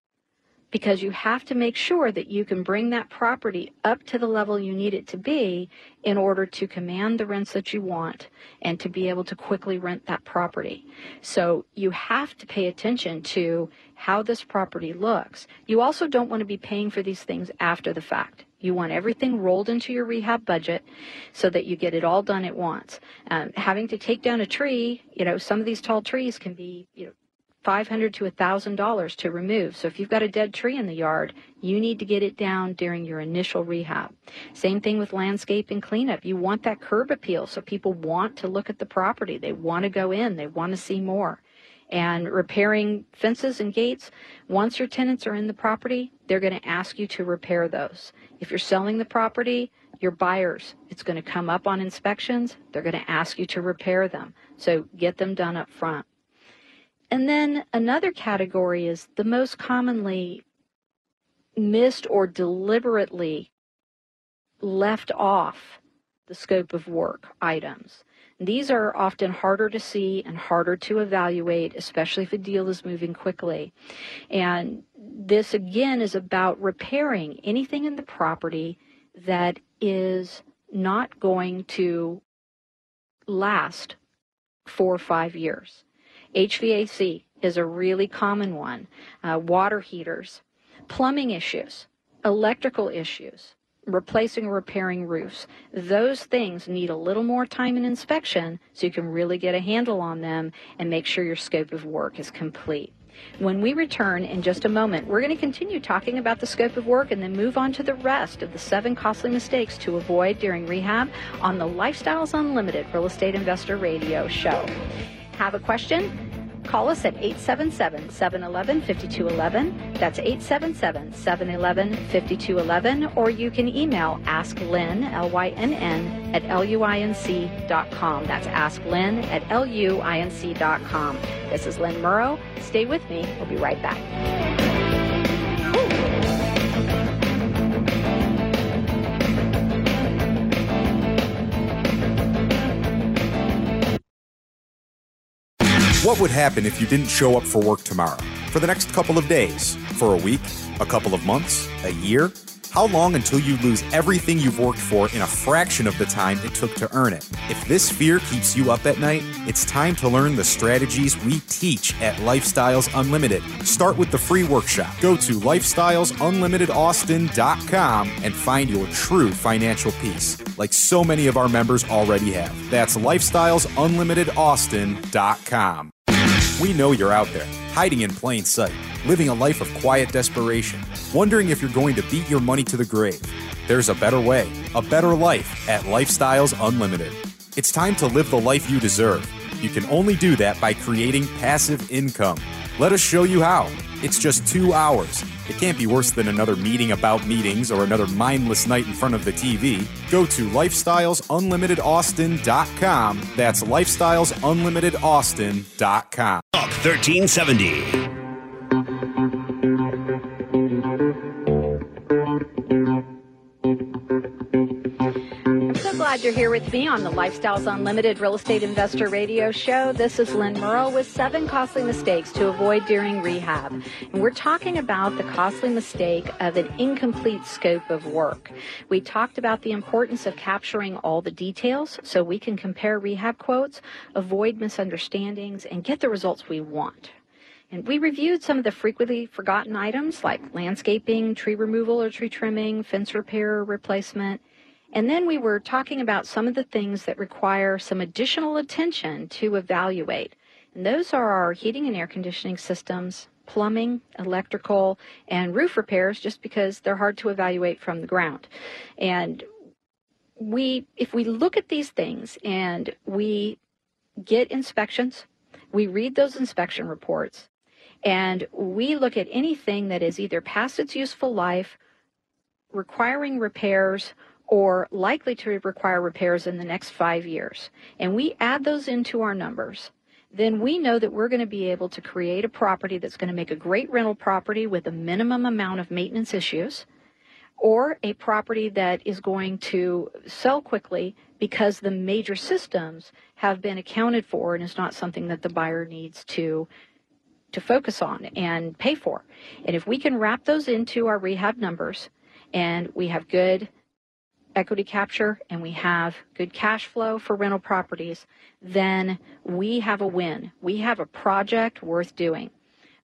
because 0.70 1.02
you 1.02 1.10
have 1.10 1.44
to 1.46 1.54
make 1.54 1.76
sure 1.76 2.12
that 2.12 2.28
you 2.28 2.44
can 2.44 2.62
bring 2.62 2.90
that 2.90 3.08
property 3.08 3.72
up 3.84 4.02
to 4.04 4.18
the 4.18 4.26
level 4.26 4.58
you 4.58 4.72
need 4.72 4.94
it 4.94 5.06
to 5.06 5.16
be 5.16 5.68
in 6.02 6.18
order 6.18 6.44
to 6.44 6.66
command 6.66 7.18
the 7.18 7.26
rents 7.26 7.52
that 7.52 7.72
you 7.72 7.80
want 7.80 8.28
and 8.62 8.78
to 8.80 8.88
be 8.88 9.08
able 9.08 9.24
to 9.24 9.34
quickly 9.34 9.78
rent 9.78 10.04
that 10.06 10.24
property. 10.24 10.86
So 11.22 11.64
you 11.74 11.90
have 11.90 12.36
to 12.38 12.46
pay 12.46 12.66
attention 12.66 13.22
to 13.22 13.70
how 13.94 14.22
this 14.22 14.44
property 14.44 14.92
looks. 14.92 15.46
You 15.66 15.80
also 15.80 16.06
don't 16.06 16.28
want 16.28 16.40
to 16.40 16.46
be 16.46 16.58
paying 16.58 16.90
for 16.90 17.02
these 17.02 17.22
things 17.22 17.50
after 17.60 17.92
the 17.92 18.02
fact. 18.02 18.44
You 18.60 18.74
want 18.74 18.92
everything 18.92 19.40
rolled 19.40 19.68
into 19.68 19.92
your 19.92 20.04
rehab 20.04 20.44
budget 20.44 20.84
so 21.32 21.48
that 21.50 21.64
you 21.64 21.76
get 21.76 21.94
it 21.94 22.04
all 22.04 22.22
done 22.22 22.44
at 22.44 22.56
once. 22.56 22.98
Um, 23.30 23.52
having 23.56 23.86
to 23.88 23.98
take 23.98 24.20
down 24.20 24.40
a 24.40 24.46
tree, 24.46 25.02
you 25.12 25.24
know, 25.24 25.38
some 25.38 25.60
of 25.60 25.66
these 25.66 25.80
tall 25.80 26.02
trees 26.02 26.38
can 26.38 26.54
be, 26.54 26.88
you 26.94 27.06
know, 27.06 27.12
500 27.64 28.14
to 28.14 28.24
$1,000 28.24 29.16
to 29.16 29.30
remove. 29.30 29.76
So 29.76 29.88
if 29.88 29.98
you've 29.98 30.08
got 30.08 30.22
a 30.22 30.28
dead 30.28 30.54
tree 30.54 30.76
in 30.76 30.86
the 30.86 30.94
yard, 30.94 31.34
you 31.60 31.80
need 31.80 31.98
to 31.98 32.04
get 32.04 32.22
it 32.22 32.36
down 32.36 32.74
during 32.74 33.04
your 33.04 33.20
initial 33.20 33.64
rehab. 33.64 34.12
Same 34.54 34.80
thing 34.80 34.98
with 34.98 35.12
landscape 35.12 35.70
and 35.70 35.82
cleanup. 35.82 36.24
You 36.24 36.36
want 36.36 36.62
that 36.62 36.80
curb 36.80 37.10
appeal 37.10 37.46
so 37.46 37.60
people 37.60 37.92
want 37.92 38.36
to 38.36 38.48
look 38.48 38.70
at 38.70 38.78
the 38.78 38.86
property. 38.86 39.38
They 39.38 39.52
want 39.52 39.82
to 39.82 39.88
go 39.88 40.12
in. 40.12 40.36
They 40.36 40.46
want 40.46 40.72
to 40.72 40.76
see 40.76 41.00
more. 41.00 41.42
And 41.90 42.28
repairing 42.28 43.06
fences 43.12 43.60
and 43.60 43.72
gates, 43.72 44.10
once 44.48 44.78
your 44.78 44.88
tenants 44.88 45.26
are 45.26 45.34
in 45.34 45.46
the 45.46 45.54
property, 45.54 46.12
they're 46.26 46.40
going 46.40 46.58
to 46.58 46.68
ask 46.68 46.98
you 46.98 47.06
to 47.08 47.24
repair 47.24 47.66
those. 47.66 48.12
If 48.40 48.50
you're 48.50 48.58
selling 48.58 48.98
the 48.98 49.04
property, 49.04 49.72
your 50.00 50.10
buyers, 50.12 50.74
it's 50.90 51.02
going 51.02 51.16
to 51.16 51.22
come 51.22 51.50
up 51.50 51.66
on 51.66 51.80
inspections. 51.80 52.56
They're 52.72 52.82
going 52.82 52.92
to 52.92 53.10
ask 53.10 53.38
you 53.38 53.46
to 53.46 53.62
repair 53.62 54.06
them. 54.06 54.34
So 54.56 54.84
get 54.96 55.16
them 55.16 55.34
done 55.34 55.56
up 55.56 55.70
front. 55.70 56.06
And 57.10 57.28
then 57.28 57.64
another 57.72 58.12
category 58.12 58.86
is 58.86 59.08
the 59.16 59.24
most 59.24 59.58
commonly 59.58 60.42
missed 61.56 62.06
or 62.10 62.26
deliberately 62.26 63.50
left 64.60 65.10
off 65.12 65.80
the 66.26 66.34
scope 66.34 66.72
of 66.74 66.86
work 66.86 67.26
items. 67.40 68.04
These 68.40 68.70
are 68.70 68.94
often 68.96 69.32
harder 69.32 69.68
to 69.68 69.80
see 69.80 70.22
and 70.24 70.36
harder 70.36 70.76
to 70.76 71.00
evaluate, 71.00 71.74
especially 71.74 72.22
if 72.24 72.32
a 72.32 72.38
deal 72.38 72.68
is 72.68 72.84
moving 72.84 73.14
quickly. 73.14 73.72
And 74.30 74.84
this 74.96 75.54
again 75.54 76.00
is 76.00 76.14
about 76.14 76.60
repairing 76.60 77.40
anything 77.42 77.84
in 77.84 77.96
the 77.96 78.02
property 78.02 78.78
that 79.26 79.58
is 79.80 80.42
not 80.72 81.18
going 81.18 81.64
to 81.64 82.20
last 83.26 83.96
four 84.66 84.94
or 84.94 84.98
five 84.98 85.34
years. 85.34 85.84
HVAC 86.34 87.24
is 87.40 87.56
a 87.56 87.64
really 87.64 88.06
common 88.06 88.54
one, 88.54 88.86
uh, 89.22 89.38
water 89.42 89.80
heaters, 89.80 90.42
plumbing 90.88 91.30
issues, 91.30 91.86
electrical 92.24 92.88
issues, 92.88 93.54
replacing 93.86 94.46
or 94.46 94.54
repairing 94.54 95.06
roofs. 95.06 95.46
Those 95.72 96.24
things 96.24 96.68
need 96.68 96.90
a 96.90 96.96
little 96.96 97.22
more 97.22 97.46
time 97.46 97.76
and 97.76 97.86
inspection 97.86 98.60
so 98.74 98.86
you 98.86 98.92
can 98.92 99.08
really 99.08 99.38
get 99.38 99.54
a 99.54 99.60
handle 99.60 100.00
on 100.00 100.20
them 100.20 100.52
and 100.78 100.90
make 100.90 101.06
sure 101.06 101.24
your 101.24 101.36
scope 101.36 101.72
of 101.72 101.84
work 101.84 102.18
is 102.18 102.30
complete. 102.30 102.92
When 103.38 103.60
we 103.60 103.72
return 103.72 104.24
in 104.24 104.42
just 104.42 104.64
a 104.64 104.68
moment, 104.68 105.08
we're 105.08 105.20
going 105.20 105.34
to 105.34 105.40
continue 105.40 105.80
talking 105.80 106.18
about 106.18 106.38
the 106.38 106.46
scope 106.46 106.76
of 106.76 106.86
work 106.86 107.10
and 107.10 107.22
then 107.22 107.32
move 107.32 107.58
on 107.58 107.72
to 107.72 107.82
the 107.82 107.94
rest 107.94 108.42
of 108.42 108.52
the 108.52 108.58
seven 108.58 108.94
costly 108.94 109.30
mistakes 109.30 109.76
to 109.78 109.96
avoid 109.96 110.38
during 110.38 110.66
rehab 110.66 111.08
on 111.40 111.58
the 111.58 111.66
Lifestyles 111.66 112.38
Unlimited 112.38 112.86
Real 112.92 113.06
Estate 113.06 113.34
Investor 113.34 113.76
Radio 113.76 114.28
Show. 114.28 114.64
Have 115.38 115.54
a 115.54 115.60
question? 115.60 116.64
Call 116.64 116.88
us 116.88 117.04
at 117.04 117.14
877 117.14 118.10
711 118.10 118.80
5211. 118.82 119.94
That's 119.94 120.18
877 120.18 121.12
711 121.12 121.94
5211. 122.08 123.06
Or 123.16 123.30
you 123.30 123.48
can 123.52 123.68
email 123.68 124.20
AskLynn, 124.24 125.10
L 125.12 125.30
Y 125.30 125.50
N 125.50 125.74
N, 125.74 126.34
at 126.34 126.42
LUINC.com. 126.42 128.26
That's 128.26 128.46
AskLynn 128.48 129.24
at 129.26 129.42
LUINC.com. 129.44 131.16
This 131.50 131.66
is 131.66 131.78
Lynn 131.78 131.94
Murrow. 132.02 132.38
Stay 132.60 132.84
with 132.84 133.08
me. 133.08 133.24
We'll 133.38 133.48
be 133.48 133.56
right 133.56 133.80
back. 133.80 134.67
What 146.04 146.20
would 146.20 146.30
happen 146.30 146.64
if 146.64 146.80
you 146.80 146.86
didn't 146.86 147.08
show 147.08 147.36
up 147.36 147.42
for 147.42 147.60
work 147.60 147.82
tomorrow? 147.82 148.18
For 148.52 148.60
the 148.60 148.68
next 148.68 148.92
couple 148.92 149.18
of 149.18 149.26
days? 149.26 149.74
For 149.94 150.14
a 150.14 150.16
week? 150.16 150.40
A 150.78 150.86
couple 150.86 151.12
of 151.12 151.26
months? 151.26 151.68
A 151.82 151.90
year? 151.90 152.30
How 152.70 152.86
long 152.86 153.14
until 153.14 153.40
you 153.40 153.56
lose 153.58 153.82
everything 153.92 154.38
you've 154.38 154.60
worked 154.60 154.78
for 154.78 155.08
in 155.10 155.22
a 155.22 155.26
fraction 155.26 155.86
of 155.86 155.96
the 155.98 156.04
time 156.04 156.38
it 156.44 156.54
took 156.54 156.74
to 156.76 156.88
earn 156.94 157.12
it? 157.12 157.28
If 157.48 157.66
this 157.66 157.90
fear 157.90 158.20
keeps 158.20 158.56
you 158.56 158.70
up 158.70 158.86
at 158.86 158.98
night, 158.98 159.22
it's 159.46 159.64
time 159.64 159.96
to 159.96 160.08
learn 160.08 160.36
the 160.36 160.44
strategies 160.44 161.20
we 161.24 161.40
teach 161.48 162.00
at 162.00 162.14
Lifestyles 162.16 162.88
Unlimited. 162.98 163.42
Start 163.66 163.96
with 163.96 164.10
the 164.10 164.18
free 164.18 164.44
workshop. 164.44 164.94
Go 165.00 165.16
to 165.16 165.40
lifestylesunlimitedaustin.com 165.40 168.10
and 168.22 168.34
find 168.34 168.70
your 168.70 168.86
true 168.88 169.32
financial 169.32 169.92
peace, 169.92 170.36
like 170.58 170.72
so 170.72 171.02
many 171.02 171.26
of 171.26 171.36
our 171.36 171.48
members 171.48 171.84
already 171.84 172.32
have. 172.32 172.70
That's 172.70 172.96
lifestylesunlimitedaustin.com. 172.96 175.90
We 176.60 176.72
know 176.72 176.90
you're 176.90 177.12
out 177.12 177.28
there, 177.28 177.46
hiding 177.70 178.00
in 178.00 178.10
plain 178.10 178.44
sight, 178.44 178.72
living 179.06 179.28
a 179.28 179.34
life 179.34 179.60
of 179.60 179.72
quiet 179.74 180.10
desperation, 180.10 180.80
wondering 181.14 181.50
if 181.50 181.62
you're 181.62 181.70
going 181.70 181.94
to 181.94 182.02
beat 182.10 182.28
your 182.28 182.40
money 182.40 182.64
to 182.64 182.76
the 182.76 182.84
grave. 182.84 183.22
There's 183.68 183.88
a 183.88 183.94
better 183.94 184.20
way, 184.20 184.50
a 184.74 184.82
better 184.82 185.14
life 185.14 185.68
at 185.68 185.82
Lifestyles 185.82 186.56
Unlimited. 186.60 187.12
It's 187.56 187.70
time 187.70 187.94
to 187.96 188.08
live 188.08 188.28
the 188.30 188.40
life 188.40 188.68
you 188.68 188.80
deserve. 188.80 189.24
You 189.62 189.68
can 189.68 189.84
only 189.86 190.16
do 190.16 190.34
that 190.34 190.60
by 190.60 190.74
creating 190.74 191.28
passive 191.38 191.92
income. 191.92 192.38
Let 192.80 192.92
us 192.92 193.00
show 193.00 193.22
you 193.22 193.40
how. 193.40 193.70
It's 194.02 194.18
just 194.18 194.44
two 194.48 194.72
hours. 194.72 195.22
It 195.48 195.56
can't 195.56 195.78
be 195.78 195.86
worse 195.86 196.10
than 196.10 196.28
another 196.28 196.56
meeting 196.56 196.92
about 196.92 197.26
meetings 197.26 197.70
or 197.70 197.84
another 197.84 198.06
mindless 198.06 198.66
night 198.66 198.86
in 198.86 198.92
front 198.92 199.14
of 199.14 199.24
the 199.24 199.32
TV. 199.32 199.86
Go 200.10 200.26
to 200.26 200.50
lifestylesunlimitedaustin.com. 200.50 203.22
That's 203.36 203.62
lifestylesunlimitedaustin.com. 203.62 206.40
Talk 206.52 206.70
1370. 206.84 208.17
Glad 216.18 216.24
you're 216.24 216.34
here 216.34 216.50
with 216.50 216.72
me 216.72 216.88
on 216.88 217.04
the 217.04 217.10
Lifestyles 217.10 217.72
Unlimited 217.72 218.18
Real 218.18 218.34
Estate 218.34 218.64
Investor 218.64 219.08
Radio 219.08 219.52
Show. 219.52 219.92
This 219.92 220.18
is 220.18 220.34
Lynn 220.34 220.56
Murrow 220.56 220.92
with 220.92 221.08
seven 221.08 221.46
costly 221.46 221.84
mistakes 221.84 222.32
to 222.32 222.48
avoid 222.48 222.84
during 222.86 223.22
rehab. 223.22 223.70
And 224.12 224.20
we're 224.20 224.32
talking 224.32 224.78
about 224.78 225.16
the 225.16 225.22
costly 225.22 225.68
mistake 225.68 226.28
of 226.40 226.56
an 226.56 226.66
incomplete 226.76 227.44
scope 227.44 227.88
of 227.88 228.04
work. 228.06 228.50
We 228.88 229.00
talked 229.00 229.38
about 229.38 229.62
the 229.62 229.70
importance 229.70 230.26
of 230.26 230.34
capturing 230.34 230.96
all 230.96 231.22
the 231.22 231.30
details 231.30 232.00
so 232.02 232.24
we 232.24 232.40
can 232.40 232.56
compare 232.56 232.98
rehab 232.98 233.38
quotes, 233.38 233.80
avoid 234.16 234.58
misunderstandings, 234.58 235.66
and 235.66 235.84
get 235.84 236.00
the 236.00 236.08
results 236.08 236.48
we 236.48 236.60
want. 236.60 237.12
And 237.70 237.86
we 237.86 237.98
reviewed 237.98 238.42
some 238.42 238.58
of 238.58 238.64
the 238.64 238.72
frequently 238.72 239.26
forgotten 239.26 239.76
items 239.76 240.24
like 240.24 240.40
landscaping, 240.52 241.36
tree 241.36 241.54
removal 241.54 242.02
or 242.02 242.10
tree 242.10 242.30
trimming, 242.30 242.82
fence 242.82 243.14
repair 243.14 243.58
or 243.58 243.64
replacement, 243.64 244.40
and 244.92 245.08
then 245.08 245.26
we 245.26 245.38
were 245.38 245.60
talking 245.60 246.00
about 246.00 246.26
some 246.26 246.48
of 246.48 246.54
the 246.54 246.64
things 246.64 247.04
that 247.04 247.18
require 247.18 247.78
some 247.78 248.00
additional 248.00 248.56
attention 248.56 249.28
to 249.28 249.56
evaluate. 249.56 250.34
And 250.74 250.86
those 250.86 251.12
are 251.12 251.30
our 251.30 251.52
heating 251.52 251.86
and 251.86 251.96
air 251.96 252.06
conditioning 252.06 252.56
systems, 252.56 253.28
plumbing, 253.46 254.00
electrical, 254.18 254.98
and 255.28 255.54
roof 255.54 255.76
repairs 255.76 256.20
just 256.20 256.42
because 256.42 256.80
they're 256.80 256.96
hard 256.96 257.18
to 257.18 257.28
evaluate 257.28 257.80
from 257.80 258.00
the 258.00 258.06
ground. 258.06 258.48
And 258.96 259.44
we 260.40 260.86
if 260.96 261.12
we 261.12 261.24
look 261.24 261.56
at 261.56 261.68
these 261.68 261.90
things 261.90 262.38
and 262.44 262.94
we 263.06 263.58
get 264.24 264.50
inspections, 264.50 265.26
we 265.72 265.86
read 265.86 266.14
those 266.14 266.36
inspection 266.36 266.88
reports, 266.88 267.48
and 268.04 268.46
we 268.52 268.96
look 268.96 269.16
at 269.16 269.28
anything 269.30 269.88
that 269.88 270.02
is 270.02 270.18
either 270.20 270.40
past 270.40 270.78
its 270.78 270.94
useful 270.94 271.34
life, 271.34 271.76
requiring 272.72 273.38
repairs, 273.38 274.14
or 274.48 274.88
likely 274.90 275.34
to 275.34 275.60
require 275.62 276.00
repairs 276.00 276.46
in 276.46 276.56
the 276.56 276.64
next 276.64 276.90
five 276.90 277.26
years, 277.26 277.70
and 277.98 278.14
we 278.14 278.34
add 278.40 278.64
those 278.64 278.88
into 278.88 279.20
our 279.20 279.34
numbers, 279.34 279.90
then 280.32 280.60
we 280.60 280.78
know 280.78 280.98
that 280.98 281.12
we're 281.12 281.28
going 281.28 281.40
to 281.40 281.46
be 281.46 281.70
able 281.70 281.88
to 281.88 282.00
create 282.00 282.44
a 282.44 282.48
property 282.48 282.98
that's 282.98 283.16
going 283.16 283.28
to 283.28 283.34
make 283.34 283.50
a 283.50 283.56
great 283.56 283.90
rental 283.90 284.14
property 284.14 284.66
with 284.66 284.86
a 284.86 284.92
minimum 284.92 285.46
amount 285.46 285.80
of 285.80 285.90
maintenance 285.90 286.34
issues, 286.34 286.86
or 287.58 287.98
a 288.02 288.12
property 288.14 288.68
that 288.68 289.00
is 289.04 289.20
going 289.20 289.58
to 289.58 290.10
sell 290.26 290.62
quickly 290.62 291.14
because 291.38 291.80
the 291.80 291.90
major 291.90 292.36
systems 292.36 293.12
have 293.34 293.60
been 293.60 293.78
accounted 293.78 294.24
for 294.24 294.54
and 294.54 294.62
is 294.62 294.78
not 294.78 294.94
something 294.94 295.28
that 295.28 295.42
the 295.42 295.48
buyer 295.48 295.84
needs 295.84 296.24
to 296.24 296.68
to 297.50 297.60
focus 297.62 298.02
on 298.02 298.26
and 298.36 298.78
pay 298.78 298.94
for. 298.94 299.24
And 299.64 299.74
if 299.74 299.86
we 299.86 299.98
can 299.98 300.18
wrap 300.18 300.44
those 300.44 300.68
into 300.68 301.06
our 301.06 301.18
rehab 301.18 301.56
numbers 301.56 302.10
and 302.52 302.90
we 302.94 303.08
have 303.08 303.26
good 303.28 303.70
equity 304.54 304.84
capture 304.84 305.38
and 305.50 305.62
we 305.62 305.72
have 305.72 306.16
good 306.34 306.52
cash 306.52 306.86
flow 306.86 307.18
for 307.18 307.36
rental 307.36 307.58
properties, 307.58 308.26
then 308.60 309.18
we 309.44 309.80
have 309.80 310.00
a 310.00 310.06
win. 310.06 310.52
We 310.60 310.78
have 310.78 311.00
a 311.00 311.06
project 311.06 311.82
worth 311.82 312.16
doing. 312.16 312.50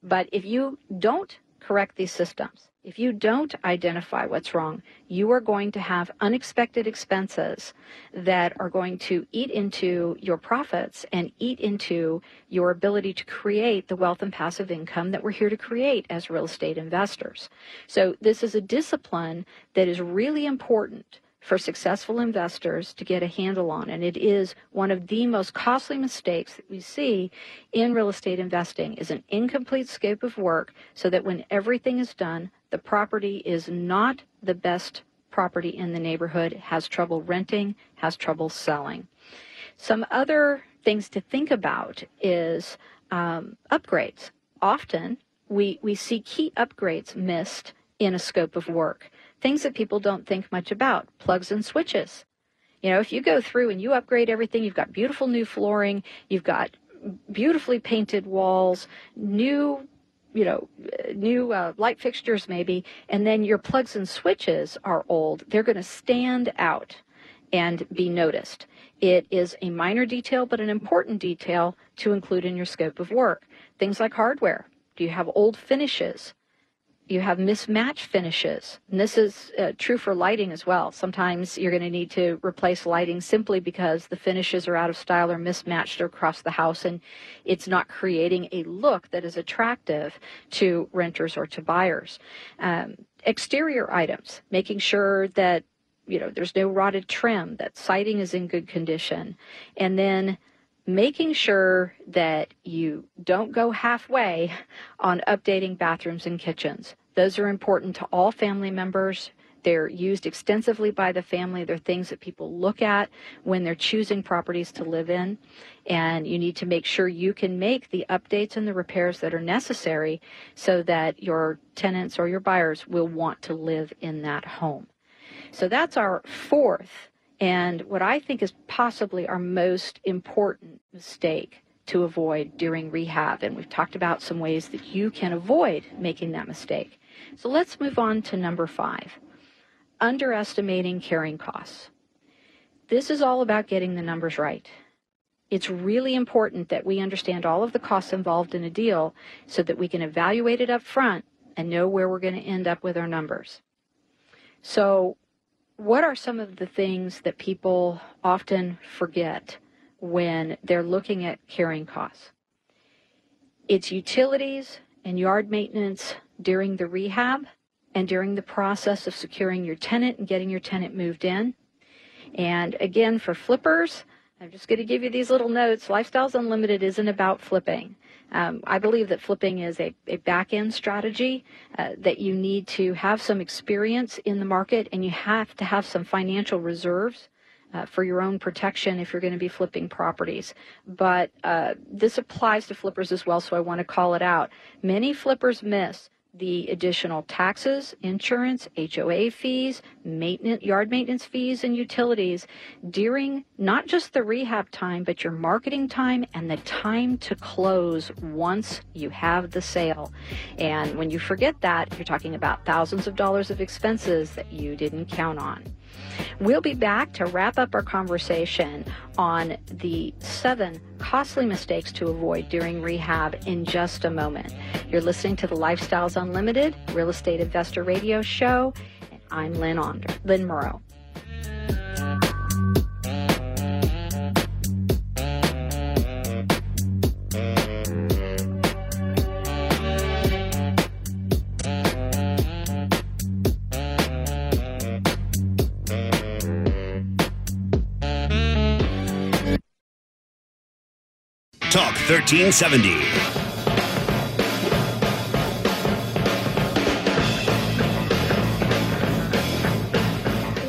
But 0.03 0.29
if 0.33 0.45
you 0.45 0.79
don't 0.99 1.39
correct 1.61 1.97
these 1.97 2.13
systems, 2.13 2.69
if 2.85 2.99
you 2.99 3.13
don't 3.13 3.55
identify 3.65 4.27
what's 4.27 4.55
wrong, 4.55 4.83
you 5.09 5.31
are 5.31 5.41
going 5.41 5.73
to 5.73 5.81
have 5.81 6.11
unexpected 6.21 6.87
expenses 6.87 7.73
that 8.13 8.53
are 8.61 8.69
going 8.69 8.99
to 8.99 9.27
eat 9.33 9.51
into 9.51 10.19
your 10.21 10.37
profits 10.37 11.07
and 11.11 11.33
eat 11.39 11.59
into 11.61 12.21
your 12.51 12.71
ability 12.71 13.15
to 13.15 13.25
create 13.25 13.89
the 13.89 13.97
wealth 13.97 14.21
and 14.21 14.35
passive 14.35 14.71
income 14.71 15.13
that 15.13 15.23
we're 15.23 15.31
here 15.31 15.49
to 15.49 15.57
create 15.57 16.05
as 16.11 16.29
real 16.29 16.45
estate 16.45 16.77
investors. 16.77 17.49
So, 17.87 18.17
this 18.21 18.43
is 18.43 18.55
a 18.55 18.61
discipline 18.61 19.47
that 19.73 19.89
is 19.89 19.99
really 19.99 20.45
important 20.45 21.21
for 21.45 21.59
successful 21.59 22.21
investors 22.21 22.95
to 22.95 23.05
get 23.05 23.23
a 23.23 23.27
handle 23.27 23.71
on. 23.71 23.91
And 23.91 24.03
it 24.03 24.17
is 24.17 24.55
one 24.73 24.91
of 24.91 25.09
the 25.09 25.27
most 25.27 25.53
costly 25.53 25.99
mistakes 25.99 26.55
that 26.55 26.71
we 26.71 26.81
see 26.81 27.31
in 27.73 27.93
real 27.93 28.09
estate 28.09 28.39
investing 28.41 28.95
is 28.95 29.11
an 29.11 29.23
incomplete 29.29 29.87
scope 29.87 30.23
of 30.23 30.39
work 30.39 30.73
so 30.95 31.11
that 31.11 31.23
when 31.23 31.45
everything 31.51 31.99
is 31.99 32.15
done, 32.15 32.51
the 32.71 32.79
property 32.79 33.43
is 33.45 33.69
not 33.69 34.23
the 34.43 34.55
best 34.55 35.03
property 35.31 35.69
in 35.69 35.93
the 35.93 35.99
neighborhood, 35.99 36.55
has 36.55 36.89
trouble 36.89 37.21
renting, 37.21 37.75
has 37.97 38.17
trouble 38.17 38.49
selling. 38.49 39.07
Some 39.77 40.07
other 40.11 40.65
things 40.83 41.11
to 41.11 41.21
think 41.21 41.51
about 41.51 42.03
is 42.23 42.79
um, 43.11 43.59
upgrades. 43.71 44.31
Often 44.63 45.19
we, 45.51 45.79
we 45.83 45.95
see 45.95 46.21
key 46.21 46.55
upgrades 46.57 47.15
missed 47.15 47.75
in 47.99 48.15
a 48.15 48.19
scope 48.19 48.57
of 48.57 48.67
work 48.69 49.11
things 49.45 49.63
that 49.63 49.75
people 49.75 50.01
don't 50.01 50.27
think 50.27 50.51
much 50.51 50.73
about 50.73 51.07
plugs 51.19 51.53
and 51.53 51.63
switches. 51.63 52.25
You 52.83 52.89
know, 52.89 53.01
if 53.01 53.13
you 53.13 53.21
go 53.21 53.43
through 53.43 53.69
and 53.69 53.79
you 53.81 53.93
upgrade 53.93 54.31
everything, 54.31 54.65
you've 54.65 54.75
got 54.75 54.91
beautiful 54.91 55.27
new 55.27 55.45
flooring, 55.45 56.03
you've 56.31 56.45
got 56.45 56.71
beautifully 57.31 57.79
painted 57.79 58.25
walls, 58.25 58.89
new 59.15 59.87
you 60.33 60.47
know, 60.47 60.69
new 61.15 61.53
uh, 61.53 61.75
light 61.77 62.01
fixtures 62.01 62.49
maybe, 62.49 62.85
and 63.11 63.25
then 63.27 63.45
your 63.45 63.59
plugs 63.59 63.95
and 63.95 64.09
switches 64.09 64.79
are 64.83 65.05
old, 65.09 65.45
they're 65.47 65.63
going 65.63 65.77
to 65.77 65.83
stand 65.83 66.51
out 66.59 66.97
and 67.53 67.87
be 67.93 68.09
noticed. 68.09 68.67
It 69.01 69.27
is 69.31 69.55
a 69.63 69.71
minor 69.71 70.07
detail, 70.07 70.45
but 70.47 70.59
an 70.59 70.71
important 70.71 71.21
detail 71.21 71.77
to 71.99 72.15
include 72.15 72.47
in 72.47 72.57
your 72.57 72.67
scope 72.67 72.99
of 72.99 73.11
work. 73.11 73.47
Things 73.79 74.01
like 74.01 74.15
hardware. 74.15 74.67
Do 74.97 75.05
you 75.05 75.11
have 75.11 75.31
old 75.35 75.57
finishes? 75.57 76.35
You 77.07 77.21
have 77.21 77.39
mismatched 77.39 78.07
finishes. 78.07 78.79
And 78.91 78.99
this 78.99 79.19
is 79.19 79.53
uh, 79.59 79.73
true 79.77 79.99
for 79.99 80.15
lighting 80.15 80.53
as 80.53 80.65
well. 80.65 80.91
Sometimes 80.91 81.59
you're 81.59 81.71
going 81.71 81.83
to 81.83 81.91
need 81.91 82.11
to 82.13 82.39
replace 82.43 82.87
lighting 82.87 83.21
simply 83.21 83.61
because 83.61 84.07
the 84.07 84.17
finishes 84.17 84.67
are 84.67 84.77
out 84.77 84.89
of 84.89 84.97
style 84.97 85.31
or 85.31 85.39
mismatched 85.39 86.01
across 86.01 86.41
the 86.41 86.51
house 86.51 86.85
and 86.85 87.01
it's 87.45 87.69
not 87.69 87.89
creating 87.89 88.49
a 88.53 88.63
look 88.65 89.11
that 89.11 89.25
is 89.25 89.37
attractive 89.37 90.19
to 90.53 90.89
renters 90.93 91.37
or 91.37 91.47
to 91.47 91.61
buyers. 91.61 92.19
Um, 92.59 92.97
exterior 93.25 93.93
items, 93.93 94.41
making 94.51 94.79
sure 94.79 95.29
that 95.29 95.65
you 96.07 96.19
know 96.19 96.31
there's 96.31 96.55
no 96.57 96.69
rotted 96.69 97.09
trim, 97.09 97.57
that 97.57 97.77
siding 97.77 98.19
is 98.19 98.35
in 98.35 98.47
good 98.47 98.69
condition. 98.69 99.37
And 99.77 99.99
then 99.99 100.39
making 100.87 101.33
sure 101.33 101.95
that 102.07 102.53
you 102.63 103.05
don't 103.23 103.53
go 103.53 103.71
halfway 103.71 104.53
on 105.01 105.23
updating 105.27 105.79
bathrooms 105.79 106.27
and 106.27 106.39
kitchens. 106.39 106.95
Those 107.15 107.39
are 107.39 107.49
important 107.49 107.97
to 107.97 108.05
all 108.07 108.33
family 108.33 108.71
members. 108.71 109.31
They're 109.63 109.89
used 109.89 110.27
extensively 110.27 110.91
by 110.91 111.13
the 111.13 111.23
family. 111.23 111.65
They're 111.65 111.79
things 111.79 112.11
that 112.11 112.21
people 112.21 112.53
look 112.53 112.83
at 112.83 113.09
when 113.45 113.65
they're 113.65 113.75
choosing 113.75 114.23
properties 114.23 114.71
to 114.73 114.85
live 114.85 115.09
in. 115.09 115.39
And 115.87 116.27
you 116.27 116.39
need 116.39 116.57
to 116.57 116.67
make 116.67 116.85
sure 116.85 117.09
you 117.09 117.33
can 117.33 117.59
make 117.59 117.91
the 117.91 118.05
updates 118.11 118.57
and 118.59 118.69
the 118.69 118.75
repairs 118.75 119.21
that 119.21 119.33
are 119.33 119.41
necessary 119.41 120.21
so 120.55 120.83
that 120.83 121.23
your 121.23 121.59
tenants 121.75 122.19
or 122.19 122.29
your 122.29 122.41
buyers 122.41 122.87
will 122.87 123.09
want 123.09 123.41
to 123.43 123.55
live 123.55 123.93
in 124.03 124.21
that 124.23 124.45
home. 124.45 124.87
So 125.51 125.69
that's 125.69 125.97
our 125.97 126.23
fourth 126.27 127.09
and 127.45 127.83
what 127.83 128.01
I 128.01 128.21
think 128.21 128.43
is 128.43 128.55
possibly 128.69 129.29
our 129.29 129.39
most 129.39 130.01
important 130.05 130.81
mistake 130.95 131.63
to 131.85 132.05
avoid 132.05 132.57
during 132.57 132.91
rehab. 132.91 133.43
And 133.43 133.55
we've 133.55 133.69
talked 133.69 133.95
about 133.95 134.23
some 134.23 134.39
ways 134.41 134.69
that 134.69 134.87
you 134.87 135.11
can 135.11 135.35
avoid 135.35 135.85
making 135.99 136.33
that 136.33 136.49
mistake. 136.49 136.99
So 137.37 137.51
let's 137.51 137.79
move 137.79 137.99
on 137.99 138.23
to 138.23 138.39
number 138.39 138.67
five 138.67 139.13
underestimating 140.01 141.03
carrying 141.03 141.37
costs. 141.37 141.91
This 142.89 143.11
is 143.11 143.21
all 143.21 143.43
about 143.43 143.67
getting 143.67 143.95
the 143.95 144.03
numbers 144.03 144.39
right. 144.39 144.67
It's 145.51 145.69
really 145.69 146.15
important 146.15 146.71
that 146.71 146.87
we 146.87 146.99
understand 146.99 147.45
all 147.45 147.63
of 147.63 147.73
the 147.73 147.79
costs 147.79 148.15
involved 148.15 148.55
in 148.55 148.65
a 148.65 148.71
deal 148.71 149.15
so 149.47 149.63
that 149.65 149.77
we 149.77 149.89
can 149.89 150.01
evaluate 150.01 150.63
it 150.63 150.71
up 150.71 150.81
front 150.81 151.27
and 151.59 151.69
know 151.69 151.87
where 151.89 152.09
we're 152.09 152.21
going 152.21 152.41
to 152.41 152.41
end 152.41 152.67
up 152.67 152.83
with 152.83 152.97
our 152.97 153.07
numbers. 153.07 153.61
So, 154.63 155.19
what 155.77 156.05
are 156.05 156.15
some 156.15 156.39
of 156.39 156.57
the 156.57 156.67
things 156.67 157.21
that 157.23 157.39
people 157.39 158.01
often 158.23 158.79
forget 158.97 159.57
when 160.01 160.57
they're 160.63 160.83
looking 160.83 161.25
at 161.25 161.39
carrying 161.49 161.87
costs? 161.87 162.31
It's 163.69 163.91
utilities 163.91 164.79
and 165.05 165.19
yard 165.19 165.51
maintenance 165.51 166.15
during 166.41 166.77
the 166.77 166.87
rehab 166.87 167.47
and 167.95 168.07
during 168.07 168.35
the 168.35 168.43
process 168.43 169.07
of 169.07 169.15
securing 169.15 169.65
your 169.65 169.77
tenant 169.77 170.19
and 170.19 170.29
getting 170.29 170.51
your 170.51 170.61
tenant 170.61 170.95
moved 170.95 171.25
in. 171.25 171.55
And 172.35 172.77
again, 172.81 173.19
for 173.19 173.35
flippers, 173.35 174.05
I'm 174.41 174.51
just 174.51 174.69
going 174.69 174.79
to 174.79 174.85
give 174.85 175.03
you 175.03 175.11
these 175.11 175.31
little 175.31 175.49
notes. 175.49 175.89
Lifestyles 175.89 176.35
Unlimited 176.35 176.83
isn't 176.83 177.09
about 177.09 177.41
flipping. 177.41 177.97
Um, 178.35 178.63
I 178.67 178.79
believe 178.79 179.09
that 179.09 179.23
flipping 179.23 179.61
is 179.61 179.81
a, 179.81 179.95
a 180.09 180.17
back 180.17 180.53
end 180.53 180.75
strategy 180.75 181.45
uh, 181.79 181.91
that 181.99 182.19
you 182.19 182.35
need 182.35 182.67
to 182.67 182.93
have 182.93 183.23
some 183.23 183.41
experience 183.41 184.19
in 184.25 184.41
the 184.41 184.45
market 184.45 184.89
and 184.93 185.05
you 185.05 185.11
have 185.11 185.57
to 185.57 185.65
have 185.65 185.87
some 185.87 186.05
financial 186.05 186.61
reserves. 186.61 187.29
Uh, 187.73 187.85
for 187.85 188.05
your 188.05 188.23
own 188.23 188.39
protection 188.39 189.01
if 189.01 189.13
you're 189.13 189.21
going 189.21 189.33
to 189.33 189.39
be 189.39 189.49
flipping 189.49 189.89
properties. 189.89 190.55
But 190.87 191.33
uh, 191.43 191.75
this 191.91 192.19
applies 192.19 192.69
to 192.69 192.75
flippers 192.77 193.11
as 193.11 193.27
well, 193.27 193.41
so 193.41 193.57
I 193.57 193.61
want 193.61 193.81
to 193.81 193.85
call 193.85 194.15
it 194.15 194.23
out. 194.23 194.51
Many 194.81 195.13
flippers 195.13 195.61
miss 195.61 196.09
the 196.37 196.69
additional 196.69 197.23
taxes, 197.23 197.95
insurance, 198.03 198.69
HOA 198.77 199.31
fees, 199.31 199.83
maintenance, 200.05 200.63
yard 200.63 200.91
maintenance 200.91 201.25
fees, 201.25 201.63
and 201.63 201.77
utilities 201.77 202.47
during 202.91 203.45
not 203.57 203.87
just 203.87 204.13
the 204.13 204.23
rehab 204.23 204.71
time, 204.71 205.05
but 205.05 205.23
your 205.23 205.33
marketing 205.33 205.89
time 205.89 206.27
and 206.35 206.51
the 206.51 206.57
time 206.59 207.17
to 207.19 207.37
close 207.37 208.11
once 208.21 208.81
you 208.95 209.11
have 209.11 209.53
the 209.53 209.63
sale. 209.63 210.13
And 210.59 210.97
when 210.97 211.11
you 211.11 211.19
forget 211.19 211.61
that, 211.61 211.93
you're 211.97 212.05
talking 212.05 212.35
about 212.35 212.65
thousands 212.67 213.07
of 213.07 213.15
dollars 213.15 213.51
of 213.51 213.61
expenses 213.61 214.33
that 214.33 214.53
you 214.53 214.75
didn't 214.75 215.07
count 215.07 215.39
on. 215.39 215.65
We'll 216.41 216.61
be 216.61 216.75
back 216.75 217.13
to 217.15 217.27
wrap 217.27 217.59
up 217.59 217.75
our 217.75 217.83
conversation 217.83 218.85
on 219.19 219.57
the 219.67 220.15
seven 220.19 220.81
costly 220.99 221.47
mistakes 221.47 221.93
to 221.93 222.09
avoid 222.09 222.49
during 222.49 222.83
rehab 222.83 223.37
in 223.47 223.65
just 223.65 224.05
a 224.05 224.11
moment. 224.11 224.55
You're 224.89 225.01
listening 225.01 225.37
to 225.37 225.47
the 225.47 225.57
Lifestyles 225.57 226.21
Unlimited 226.21 226.75
Real 226.93 227.09
Estate 227.09 227.41
Investor 227.41 227.83
Radio 227.83 228.23
Show. 228.23 228.73
And 229.11 229.21
I'm 229.31 229.55
Lynn, 229.55 229.79
Onder, 229.79 230.13
Lynn 230.25 230.47
Morrow. 230.47 230.83
1370. 252.07 252.91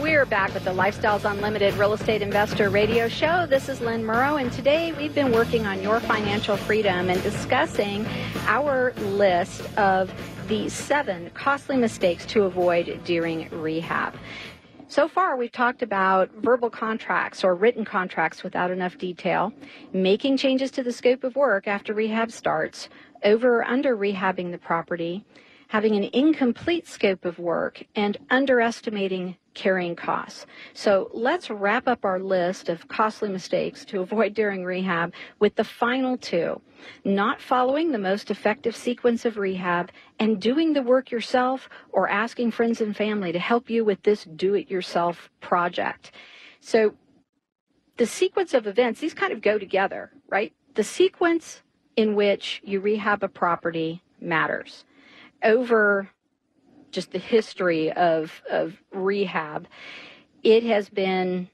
We're 0.02 0.24
back 0.26 0.54
with 0.54 0.64
the 0.64 0.72
Lifestyles 0.72 1.30
Unlimited 1.30 1.74
Real 1.74 1.92
Estate 1.92 2.22
Investor 2.22 2.70
Radio 2.70 3.10
Show. 3.10 3.46
This 3.48 3.68
is 3.68 3.82
Lynn 3.82 4.06
Morrow, 4.06 4.38
and 4.38 4.50
today 4.50 4.94
we've 4.94 5.14
been 5.14 5.34
working 5.34 5.66
on 5.66 5.84
your 5.84 6.00
financial 6.00 6.56
freedom 6.56 7.10
and 7.10 7.22
discussing 7.22 8.06
our 8.48 8.94
list 8.94 9.62
of 9.78 10.14
the 10.48 10.70
seven 10.70 11.32
costly 11.32 11.76
mistakes 11.76 12.26
to 12.28 12.44
avoid 12.44 13.02
during 13.04 13.50
rehab. 13.50 14.16
So 14.88 15.08
far, 15.08 15.36
we've 15.36 15.52
talked 15.52 15.82
about 15.82 16.30
verbal 16.36 16.70
contracts 16.70 17.44
or 17.44 17.56
written 17.56 17.86
contracts 17.86 18.44
without 18.44 18.70
enough 18.70 19.00
detail, 19.00 19.52
making 19.94 20.38
changes 20.38 20.70
to 20.72 20.84
the 20.84 20.92
scope 20.92 21.24
of 21.24 21.36
work 21.36 21.68
after 21.68 21.94
rehab 21.94 22.32
starts, 22.32 22.88
over 23.24 23.58
or 23.58 23.66
under 23.66 23.98
rehabbing 23.98 24.52
the 24.52 24.60
property, 24.60 25.26
having 25.70 25.96
an 25.96 26.10
incomplete 26.14 26.88
scope 26.88 27.26
of 27.26 27.40
work, 27.40 27.84
and 27.96 28.18
underestimating 28.30 29.38
carrying 29.56 29.96
costs. 29.96 30.46
So 30.74 31.10
let's 31.14 31.50
wrap 31.50 31.88
up 31.88 32.06
our 32.06 32.20
list 32.20 32.70
of 32.70 32.88
costly 32.88 33.30
mistakes 33.30 33.84
to 33.86 34.02
avoid 34.02 34.36
during 34.36 34.64
rehab 34.64 35.14
with 35.40 35.56
the 35.56 35.64
final 35.64 36.18
two 36.18 36.62
not 37.04 37.42
following 37.42 37.92
the 37.92 37.98
most 37.98 38.32
effective 38.32 38.76
sequence 38.76 39.26
of 39.26 39.38
rehab 39.38 39.92
and 40.20 40.42
doing 40.42 40.74
the 40.74 40.82
work 40.82 41.12
yourself 41.12 41.70
or 41.92 42.10
asking 42.10 42.52
friends 42.52 42.82
and 42.82 42.96
family 42.96 43.32
to 43.32 43.40
help 43.40 43.70
you 43.70 43.84
with 43.86 44.02
this 44.04 44.26
do 44.36 44.54
it 44.54 44.70
yourself 44.70 45.30
project. 45.42 46.12
So 46.60 46.96
the 47.98 48.06
sequence 48.06 48.54
of 48.54 48.68
events, 48.68 49.00
these 49.00 49.14
kind 49.14 49.32
of 49.32 49.42
go 49.42 49.58
together, 49.58 50.12
right? 50.28 50.54
The 50.76 50.84
sequence 50.84 51.62
in 51.96 52.16
which 52.16 52.62
you 52.64 52.80
rehab 52.80 53.24
a 53.24 53.28
property 53.28 54.04
matters. 54.20 54.84
Over 55.44 56.10
just 56.96 57.12
the 57.12 57.20
history 57.20 57.92
of, 57.92 58.42
of 58.50 58.74
rehab, 58.92 59.68
it 60.42 60.64
has 60.64 60.90
been 60.90 61.50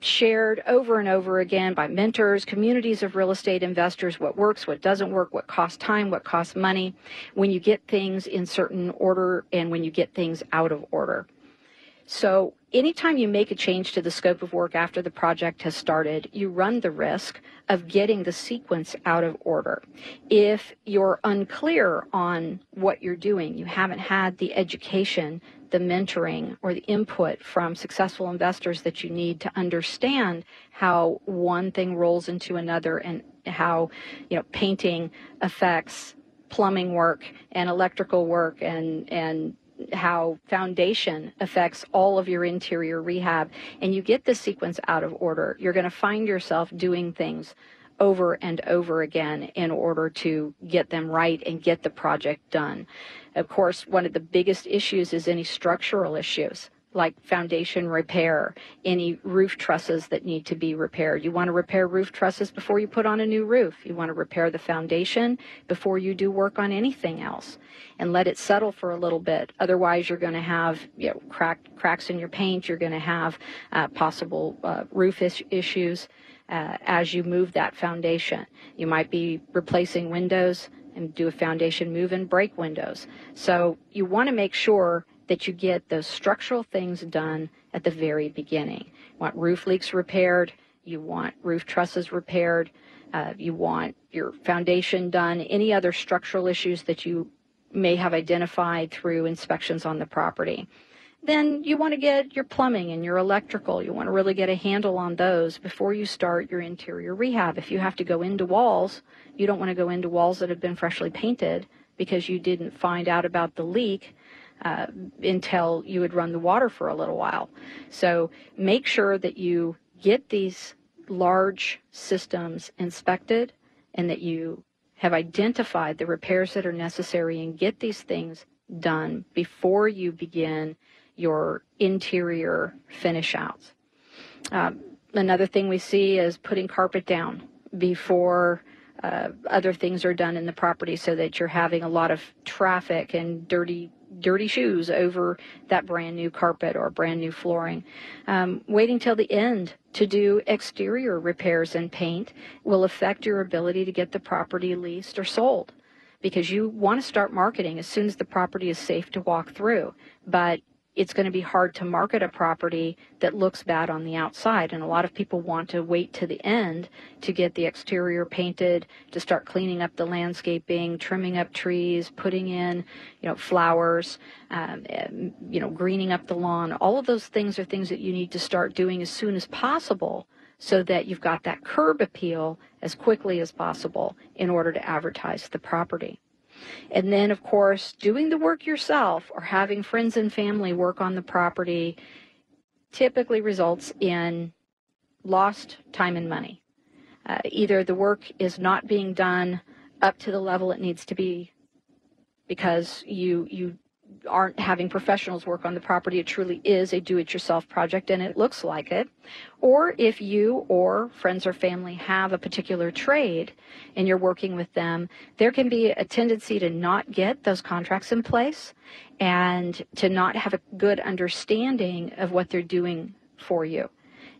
shared 0.00 0.62
over 0.66 0.98
and 0.98 1.08
over 1.08 1.40
again 1.40 1.74
by 1.74 1.86
mentors, 1.86 2.44
communities 2.44 3.02
of 3.02 3.14
real 3.14 3.30
estate 3.30 3.62
investors, 3.62 4.18
what 4.18 4.36
works, 4.36 4.66
what 4.66 4.80
doesn't 4.80 5.12
work, 5.12 5.32
what 5.32 5.46
costs 5.46 5.76
time, 5.76 6.10
what 6.10 6.24
costs 6.24 6.56
money, 6.56 6.94
when 7.34 7.50
you 7.50 7.60
get 7.60 7.80
things 7.86 8.26
in 8.26 8.44
certain 8.46 8.90
order 8.96 9.44
and 9.52 9.70
when 9.70 9.84
you 9.84 9.90
get 9.90 10.12
things 10.14 10.42
out 10.52 10.72
of 10.72 10.84
order. 10.90 11.26
So 12.06 12.54
anytime 12.72 13.16
you 13.16 13.28
make 13.28 13.50
a 13.50 13.54
change 13.54 13.92
to 13.92 14.02
the 14.02 14.10
scope 14.10 14.42
of 14.42 14.52
work 14.52 14.74
after 14.74 15.02
the 15.02 15.10
project 15.10 15.62
has 15.62 15.74
started, 15.74 16.28
you 16.32 16.48
run 16.48 16.80
the 16.80 16.90
risk 16.90 17.40
of 17.68 17.88
getting 17.88 18.22
the 18.22 18.32
sequence 18.32 18.96
out 19.06 19.24
of 19.24 19.36
order. 19.40 19.82
If 20.28 20.74
you're 20.86 21.20
unclear 21.24 22.06
on 22.12 22.60
what 22.70 23.02
you're 23.02 23.16
doing, 23.16 23.56
you 23.58 23.64
haven't 23.64 24.00
had 24.00 24.38
the 24.38 24.54
education 24.54 25.40
the 25.70 25.78
mentoring 25.78 26.56
or 26.62 26.74
the 26.74 26.80
input 26.80 27.42
from 27.42 27.74
successful 27.74 28.30
investors 28.30 28.82
that 28.82 29.02
you 29.02 29.10
need 29.10 29.40
to 29.40 29.50
understand 29.56 30.44
how 30.70 31.20
one 31.24 31.70
thing 31.70 31.96
rolls 31.96 32.28
into 32.28 32.56
another 32.56 32.98
and 32.98 33.22
how 33.46 33.88
you 34.28 34.36
know 34.36 34.42
painting 34.52 35.10
affects 35.40 36.14
plumbing 36.48 36.92
work 36.92 37.24
and 37.52 37.70
electrical 37.70 38.26
work 38.26 38.60
and 38.60 39.10
and 39.12 39.54
how 39.92 40.38
foundation 40.48 41.32
affects 41.40 41.84
all 41.92 42.18
of 42.18 42.28
your 42.28 42.44
interior 42.44 43.02
rehab 43.02 43.50
and 43.80 43.94
you 43.94 44.02
get 44.02 44.24
this 44.24 44.40
sequence 44.40 44.78
out 44.88 45.02
of 45.02 45.14
order 45.20 45.56
you're 45.58 45.72
going 45.72 45.84
to 45.84 45.90
find 45.90 46.26
yourself 46.28 46.70
doing 46.76 47.12
things 47.12 47.54
over 48.00 48.34
and 48.40 48.62
over 48.66 49.02
again 49.02 49.44
in 49.54 49.70
order 49.70 50.08
to 50.08 50.54
get 50.66 50.88
them 50.88 51.08
right 51.10 51.42
and 51.46 51.62
get 51.62 51.82
the 51.82 51.90
project 51.90 52.50
done. 52.50 52.86
Of 53.34 53.48
course 53.48 53.86
one 53.86 54.06
of 54.06 54.14
the 54.14 54.20
biggest 54.20 54.66
issues 54.66 55.12
is 55.12 55.28
any 55.28 55.44
structural 55.44 56.16
issues 56.16 56.70
like 56.92 57.14
foundation 57.24 57.88
repair, 57.88 58.54
any 58.84 59.18
roof 59.22 59.56
trusses 59.56 60.08
that 60.08 60.24
need 60.24 60.44
to 60.46 60.56
be 60.56 60.74
repaired. 60.74 61.24
You 61.24 61.30
want 61.30 61.48
to 61.48 61.52
repair 61.52 61.86
roof 61.86 62.10
trusses 62.10 62.50
before 62.50 62.80
you 62.80 62.88
put 62.88 63.06
on 63.06 63.20
a 63.20 63.26
new 63.26 63.44
roof. 63.44 63.76
You 63.84 63.94
want 63.94 64.08
to 64.08 64.14
repair 64.14 64.50
the 64.50 64.58
foundation 64.58 65.38
before 65.68 65.98
you 65.98 66.14
do 66.14 66.30
work 66.30 66.58
on 66.58 66.72
anything 66.72 67.20
else 67.20 67.58
and 67.98 68.12
let 68.12 68.26
it 68.26 68.38
settle 68.38 68.72
for 68.72 68.90
a 68.90 68.96
little 68.96 69.20
bit. 69.20 69.52
Otherwise, 69.60 70.08
you're 70.08 70.18
going 70.18 70.32
to 70.32 70.40
have 70.40 70.80
you 70.96 71.08
know, 71.08 71.22
crack, 71.28 71.60
cracks 71.76 72.10
in 72.10 72.18
your 72.18 72.28
paint. 72.28 72.68
You're 72.68 72.78
going 72.78 72.92
to 72.92 72.98
have 72.98 73.38
uh, 73.72 73.86
possible 73.88 74.56
uh, 74.64 74.84
roof 74.90 75.22
is- 75.22 75.42
issues 75.50 76.08
uh, 76.48 76.76
as 76.86 77.14
you 77.14 77.22
move 77.22 77.52
that 77.52 77.76
foundation. 77.76 78.46
You 78.76 78.88
might 78.88 79.10
be 79.10 79.40
replacing 79.52 80.10
windows 80.10 80.68
and 80.96 81.14
do 81.14 81.28
a 81.28 81.32
foundation 81.32 81.92
move 81.92 82.10
and 82.12 82.28
break 82.28 82.56
windows. 82.58 83.06
So 83.34 83.78
you 83.92 84.04
want 84.04 84.28
to 84.28 84.34
make 84.34 84.54
sure 84.54 85.06
that 85.30 85.46
you 85.46 85.52
get 85.52 85.88
those 85.88 86.08
structural 86.08 86.64
things 86.64 87.02
done 87.02 87.48
at 87.72 87.84
the 87.84 87.90
very 87.92 88.28
beginning. 88.28 88.84
You 88.86 89.18
want 89.20 89.36
roof 89.36 89.64
leaks 89.64 89.94
repaired, 89.94 90.52
you 90.82 91.00
want 91.00 91.34
roof 91.44 91.64
trusses 91.64 92.10
repaired, 92.10 92.68
uh, 93.14 93.34
you 93.38 93.54
want 93.54 93.94
your 94.10 94.32
foundation 94.32 95.08
done, 95.08 95.40
any 95.42 95.72
other 95.72 95.92
structural 95.92 96.48
issues 96.48 96.82
that 96.82 97.06
you 97.06 97.30
may 97.72 97.94
have 97.94 98.12
identified 98.12 98.90
through 98.90 99.26
inspections 99.26 99.86
on 99.86 100.00
the 100.00 100.06
property. 100.06 100.66
Then 101.22 101.62
you 101.62 101.76
want 101.76 101.94
to 101.94 102.00
get 102.00 102.34
your 102.34 102.44
plumbing 102.44 102.90
and 102.90 103.04
your 103.04 103.18
electrical. 103.18 103.84
You 103.84 103.92
want 103.92 104.08
to 104.08 104.12
really 104.12 104.34
get 104.34 104.48
a 104.48 104.56
handle 104.56 104.98
on 104.98 105.14
those 105.14 105.58
before 105.58 105.94
you 105.94 106.06
start 106.06 106.50
your 106.50 106.60
interior 106.60 107.14
rehab. 107.14 107.56
If 107.56 107.70
you 107.70 107.78
have 107.78 107.94
to 107.96 108.04
go 108.04 108.22
into 108.22 108.46
walls, 108.46 109.02
you 109.36 109.46
don't 109.46 109.60
want 109.60 109.68
to 109.68 109.76
go 109.76 109.90
into 109.90 110.08
walls 110.08 110.40
that 110.40 110.48
have 110.48 110.60
been 110.60 110.74
freshly 110.74 111.10
painted 111.10 111.68
because 111.96 112.28
you 112.28 112.40
didn't 112.40 112.76
find 112.76 113.06
out 113.06 113.24
about 113.24 113.54
the 113.54 113.62
leak 113.62 114.16
uh, 114.64 114.86
until 115.22 115.82
you 115.86 116.00
would 116.00 116.14
run 116.14 116.32
the 116.32 116.38
water 116.38 116.68
for 116.68 116.88
a 116.88 116.94
little 116.94 117.16
while. 117.16 117.48
So 117.90 118.30
make 118.56 118.86
sure 118.86 119.18
that 119.18 119.36
you 119.38 119.76
get 120.00 120.28
these 120.28 120.74
large 121.08 121.80
systems 121.90 122.70
inspected 122.78 123.52
and 123.94 124.08
that 124.10 124.20
you 124.20 124.62
have 124.94 125.12
identified 125.12 125.98
the 125.98 126.06
repairs 126.06 126.54
that 126.54 126.66
are 126.66 126.72
necessary 126.72 127.42
and 127.42 127.58
get 127.58 127.80
these 127.80 128.02
things 128.02 128.44
done 128.78 129.24
before 129.34 129.88
you 129.88 130.12
begin 130.12 130.76
your 131.16 131.64
interior 131.78 132.74
finish 132.88 133.34
outs. 133.34 133.72
Um, 134.52 134.80
another 135.14 135.46
thing 135.46 135.68
we 135.68 135.78
see 135.78 136.18
is 136.18 136.36
putting 136.36 136.68
carpet 136.68 137.06
down 137.06 137.42
before 137.76 138.62
uh, 139.02 139.28
other 139.48 139.72
things 139.72 140.04
are 140.04 140.14
done 140.14 140.36
in 140.36 140.46
the 140.46 140.52
property 140.52 140.96
so 140.96 141.14
that 141.14 141.38
you're 141.38 141.48
having 141.48 141.82
a 141.82 141.88
lot 141.88 142.10
of 142.10 142.20
traffic 142.44 143.14
and 143.14 143.48
dirty 143.48 143.90
dirty 144.18 144.46
shoes 144.46 144.90
over 144.90 145.38
that 145.68 145.86
brand 145.86 146.16
new 146.16 146.30
carpet 146.30 146.76
or 146.76 146.90
brand 146.90 147.20
new 147.20 147.32
flooring. 147.32 147.84
Um, 148.26 148.62
waiting 148.66 148.98
till 148.98 149.16
the 149.16 149.30
end 149.30 149.74
to 149.94 150.06
do 150.06 150.40
exterior 150.46 151.20
repairs 151.20 151.74
and 151.74 151.90
paint 151.90 152.32
will 152.64 152.84
affect 152.84 153.24
your 153.26 153.40
ability 153.40 153.84
to 153.84 153.92
get 153.92 154.12
the 154.12 154.20
property 154.20 154.74
leased 154.74 155.18
or 155.18 155.24
sold 155.24 155.72
because 156.22 156.50
you 156.50 156.68
want 156.68 157.00
to 157.00 157.06
start 157.06 157.32
marketing 157.32 157.78
as 157.78 157.86
soon 157.86 158.06
as 158.06 158.16
the 158.16 158.24
property 158.24 158.68
is 158.68 158.78
safe 158.78 159.10
to 159.10 159.20
walk 159.22 159.52
through. 159.54 159.94
But 160.26 160.60
it's 160.96 161.14
going 161.14 161.24
to 161.24 161.30
be 161.30 161.40
hard 161.40 161.74
to 161.76 161.84
market 161.84 162.22
a 162.22 162.28
property 162.28 162.96
that 163.20 163.34
looks 163.34 163.62
bad 163.62 163.90
on 163.90 164.04
the 164.04 164.16
outside. 164.16 164.72
And 164.72 164.82
a 164.82 164.86
lot 164.86 165.04
of 165.04 165.14
people 165.14 165.40
want 165.40 165.68
to 165.70 165.82
wait 165.82 166.12
to 166.14 166.26
the 166.26 166.44
end 166.44 166.88
to 167.20 167.32
get 167.32 167.54
the 167.54 167.64
exterior 167.64 168.24
painted, 168.24 168.86
to 169.12 169.20
start 169.20 169.46
cleaning 169.46 169.82
up 169.82 169.94
the 169.94 170.06
landscaping, 170.06 170.98
trimming 170.98 171.38
up 171.38 171.52
trees, 171.52 172.10
putting 172.16 172.48
in, 172.48 172.84
you 173.20 173.28
know, 173.28 173.36
flowers, 173.36 174.18
um, 174.50 174.84
you 175.48 175.60
know, 175.60 175.70
greening 175.70 176.12
up 176.12 176.26
the 176.26 176.34
lawn. 176.34 176.72
All 176.74 176.98
of 176.98 177.06
those 177.06 177.26
things 177.26 177.58
are 177.58 177.64
things 177.64 177.88
that 177.88 178.00
you 178.00 178.12
need 178.12 178.32
to 178.32 178.38
start 178.38 178.74
doing 178.74 179.00
as 179.00 179.10
soon 179.10 179.36
as 179.36 179.46
possible 179.46 180.26
so 180.58 180.82
that 180.82 181.06
you've 181.06 181.20
got 181.20 181.44
that 181.44 181.64
curb 181.64 182.00
appeal 182.00 182.58
as 182.82 182.94
quickly 182.94 183.40
as 183.40 183.52
possible 183.52 184.16
in 184.34 184.50
order 184.50 184.72
to 184.72 184.88
advertise 184.88 185.48
the 185.48 185.58
property. 185.58 186.20
And 186.90 187.12
then, 187.12 187.30
of 187.30 187.42
course, 187.42 187.92
doing 187.92 188.28
the 188.28 188.38
work 188.38 188.66
yourself 188.66 189.30
or 189.34 189.40
having 189.42 189.82
friends 189.82 190.16
and 190.16 190.32
family 190.32 190.72
work 190.72 191.00
on 191.00 191.14
the 191.14 191.22
property 191.22 191.96
typically 192.92 193.40
results 193.40 193.92
in 194.00 194.52
lost 195.24 195.78
time 195.92 196.16
and 196.16 196.28
money. 196.28 196.62
Uh, 197.26 197.38
either 197.44 197.84
the 197.84 197.94
work 197.94 198.30
is 198.38 198.58
not 198.58 198.86
being 198.86 199.12
done 199.12 199.60
up 200.02 200.18
to 200.18 200.30
the 200.30 200.40
level 200.40 200.72
it 200.72 200.80
needs 200.80 201.04
to 201.04 201.14
be 201.14 201.52
because 202.48 203.04
you 203.06 203.46
you 203.50 203.78
aren't 204.26 204.58
having 204.58 204.88
professionals 204.88 205.46
work 205.46 205.64
on 205.64 205.74
the 205.74 205.80
property. 205.80 206.18
It 206.18 206.26
truly 206.26 206.60
is 206.64 206.92
a 206.92 207.00
do 207.00 207.18
it 207.18 207.32
yourself 207.32 207.68
project 207.68 208.10
and 208.10 208.22
it 208.22 208.36
looks 208.36 208.64
like 208.64 208.92
it. 208.92 209.08
Or 209.60 209.94
if 209.98 210.20
you 210.20 210.64
or 210.68 211.10
friends 211.20 211.46
or 211.46 211.52
family 211.52 211.94
have 211.94 212.32
a 212.32 212.38
particular 212.38 212.90
trade 212.90 213.52
and 213.96 214.06
you're 214.06 214.18
working 214.18 214.56
with 214.56 214.72
them, 214.74 215.08
there 215.38 215.52
can 215.52 215.68
be 215.68 215.90
a 215.90 216.04
tendency 216.04 216.58
to 216.58 216.70
not 216.70 217.10
get 217.10 217.44
those 217.44 217.60
contracts 217.60 218.12
in 218.12 218.22
place 218.22 218.74
and 219.18 219.84
to 219.96 220.08
not 220.08 220.36
have 220.36 220.54
a 220.54 220.60
good 220.76 221.00
understanding 221.00 222.12
of 222.16 222.32
what 222.32 222.50
they're 222.50 222.62
doing 222.62 223.14
for 223.36 223.64
you. 223.64 223.88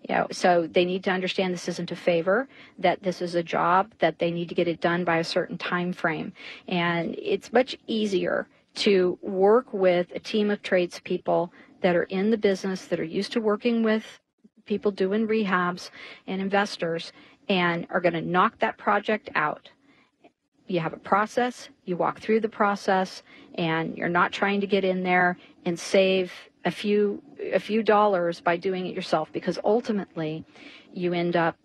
You 0.08 0.14
know, 0.14 0.26
so 0.32 0.66
they 0.66 0.86
need 0.86 1.04
to 1.04 1.10
understand 1.10 1.52
this 1.52 1.68
isn't 1.68 1.90
a 1.90 1.96
favor, 1.96 2.48
that 2.78 3.02
this 3.02 3.20
is 3.20 3.34
a 3.34 3.42
job, 3.42 3.92
that 3.98 4.18
they 4.18 4.30
need 4.30 4.48
to 4.48 4.54
get 4.54 4.66
it 4.66 4.80
done 4.80 5.04
by 5.04 5.18
a 5.18 5.24
certain 5.24 5.58
time 5.58 5.92
frame. 5.92 6.32
And 6.66 7.14
it's 7.18 7.52
much 7.52 7.76
easier 7.86 8.48
to 8.74 9.18
work 9.22 9.72
with 9.72 10.08
a 10.14 10.18
team 10.18 10.50
of 10.50 10.62
tradespeople 10.62 11.52
that 11.82 11.96
are 11.96 12.04
in 12.04 12.30
the 12.30 12.38
business, 12.38 12.86
that 12.86 13.00
are 13.00 13.04
used 13.04 13.32
to 13.32 13.40
working 13.40 13.82
with 13.82 14.04
people 14.66 14.90
doing 14.90 15.26
rehabs 15.26 15.90
and 16.26 16.40
investors, 16.40 17.12
and 17.48 17.86
are 17.90 18.00
going 18.00 18.12
to 18.12 18.20
knock 18.20 18.58
that 18.60 18.78
project 18.78 19.28
out. 19.34 19.68
You 20.68 20.78
have 20.80 20.92
a 20.92 20.98
process, 20.98 21.68
you 21.84 21.96
walk 21.96 22.20
through 22.20 22.40
the 22.40 22.48
process, 22.48 23.24
and 23.56 23.96
you're 23.96 24.08
not 24.08 24.30
trying 24.30 24.60
to 24.60 24.68
get 24.68 24.84
in 24.84 25.02
there 25.02 25.36
and 25.64 25.78
save 25.78 26.32
a 26.64 26.70
few 26.70 27.22
a 27.52 27.58
few 27.58 27.82
dollars 27.82 28.40
by 28.40 28.56
doing 28.56 28.86
it 28.86 28.94
yourself 28.94 29.32
because 29.32 29.58
ultimately 29.64 30.44
you 30.92 31.14
end 31.14 31.34
up 31.34 31.56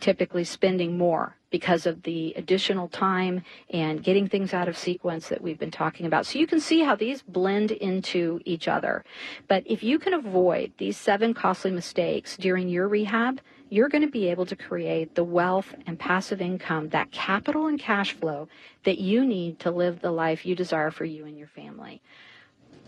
typically 0.00 0.44
spending 0.44 0.98
more 0.98 1.36
because 1.52 1.86
of 1.86 2.02
the 2.02 2.32
additional 2.36 2.88
time 2.88 3.44
and 3.70 4.02
getting 4.02 4.26
things 4.26 4.52
out 4.52 4.66
of 4.66 4.76
sequence 4.76 5.28
that 5.28 5.40
we've 5.40 5.58
been 5.58 5.70
talking 5.70 6.06
about. 6.06 6.26
So 6.26 6.40
you 6.40 6.48
can 6.48 6.58
see 6.58 6.80
how 6.80 6.96
these 6.96 7.22
blend 7.22 7.70
into 7.70 8.40
each 8.44 8.66
other. 8.66 9.04
But 9.46 9.62
if 9.66 9.84
you 9.84 10.00
can 10.00 10.14
avoid 10.14 10.72
these 10.78 10.96
seven 10.96 11.34
costly 11.34 11.70
mistakes 11.70 12.36
during 12.36 12.68
your 12.68 12.88
rehab, 12.88 13.40
you're 13.68 13.88
going 13.88 14.02
to 14.02 14.10
be 14.10 14.28
able 14.28 14.46
to 14.46 14.56
create 14.56 15.14
the 15.14 15.24
wealth 15.24 15.74
and 15.86 15.98
passive 15.98 16.40
income, 16.40 16.88
that 16.88 17.10
capital 17.12 17.68
and 17.68 17.78
cash 17.78 18.12
flow 18.12 18.48
that 18.84 18.98
you 18.98 19.24
need 19.24 19.58
to 19.60 19.70
live 19.70 20.00
the 20.00 20.10
life 20.10 20.44
you 20.44 20.56
desire 20.56 20.90
for 20.90 21.04
you 21.04 21.24
and 21.26 21.38
your 21.38 21.48
family. 21.48 22.02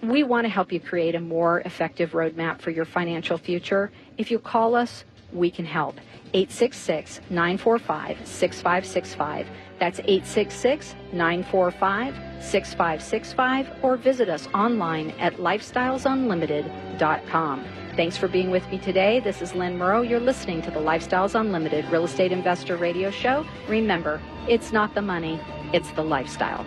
We 0.02 0.24
want 0.24 0.44
to 0.44 0.50
help 0.50 0.72
you 0.72 0.80
create 0.80 1.14
a 1.14 1.20
more 1.20 1.60
effective 1.60 2.12
roadmap 2.12 2.60
for 2.60 2.70
your 2.70 2.84
financial 2.84 3.38
future. 3.38 3.90
If 4.18 4.30
you 4.30 4.38
call 4.38 4.74
us, 4.74 5.04
we 5.34 5.50
can 5.50 5.64
help. 5.64 5.96
866 6.32 7.20
945 7.30 8.26
6565. 8.26 9.46
That's 9.78 10.00
866 10.00 10.96
945 11.12 12.14
6565 12.42 13.70
or 13.82 13.96
visit 13.96 14.28
us 14.28 14.48
online 14.54 15.10
at 15.12 15.36
lifestylesunlimited.com. 15.36 17.64
Thanks 17.96 18.16
for 18.16 18.26
being 18.26 18.50
with 18.50 18.68
me 18.70 18.78
today. 18.78 19.20
This 19.20 19.40
is 19.40 19.54
Lynn 19.54 19.78
Morrow. 19.78 20.02
You're 20.02 20.18
listening 20.18 20.62
to 20.62 20.70
the 20.70 20.80
Lifestyles 20.80 21.38
Unlimited 21.38 21.84
Real 21.86 22.04
Estate 22.04 22.32
Investor 22.32 22.76
Radio 22.76 23.10
Show. 23.10 23.46
Remember, 23.68 24.20
it's 24.48 24.72
not 24.72 24.94
the 24.94 25.02
money, 25.02 25.40
it's 25.72 25.90
the 25.92 26.02
lifestyle. 26.02 26.66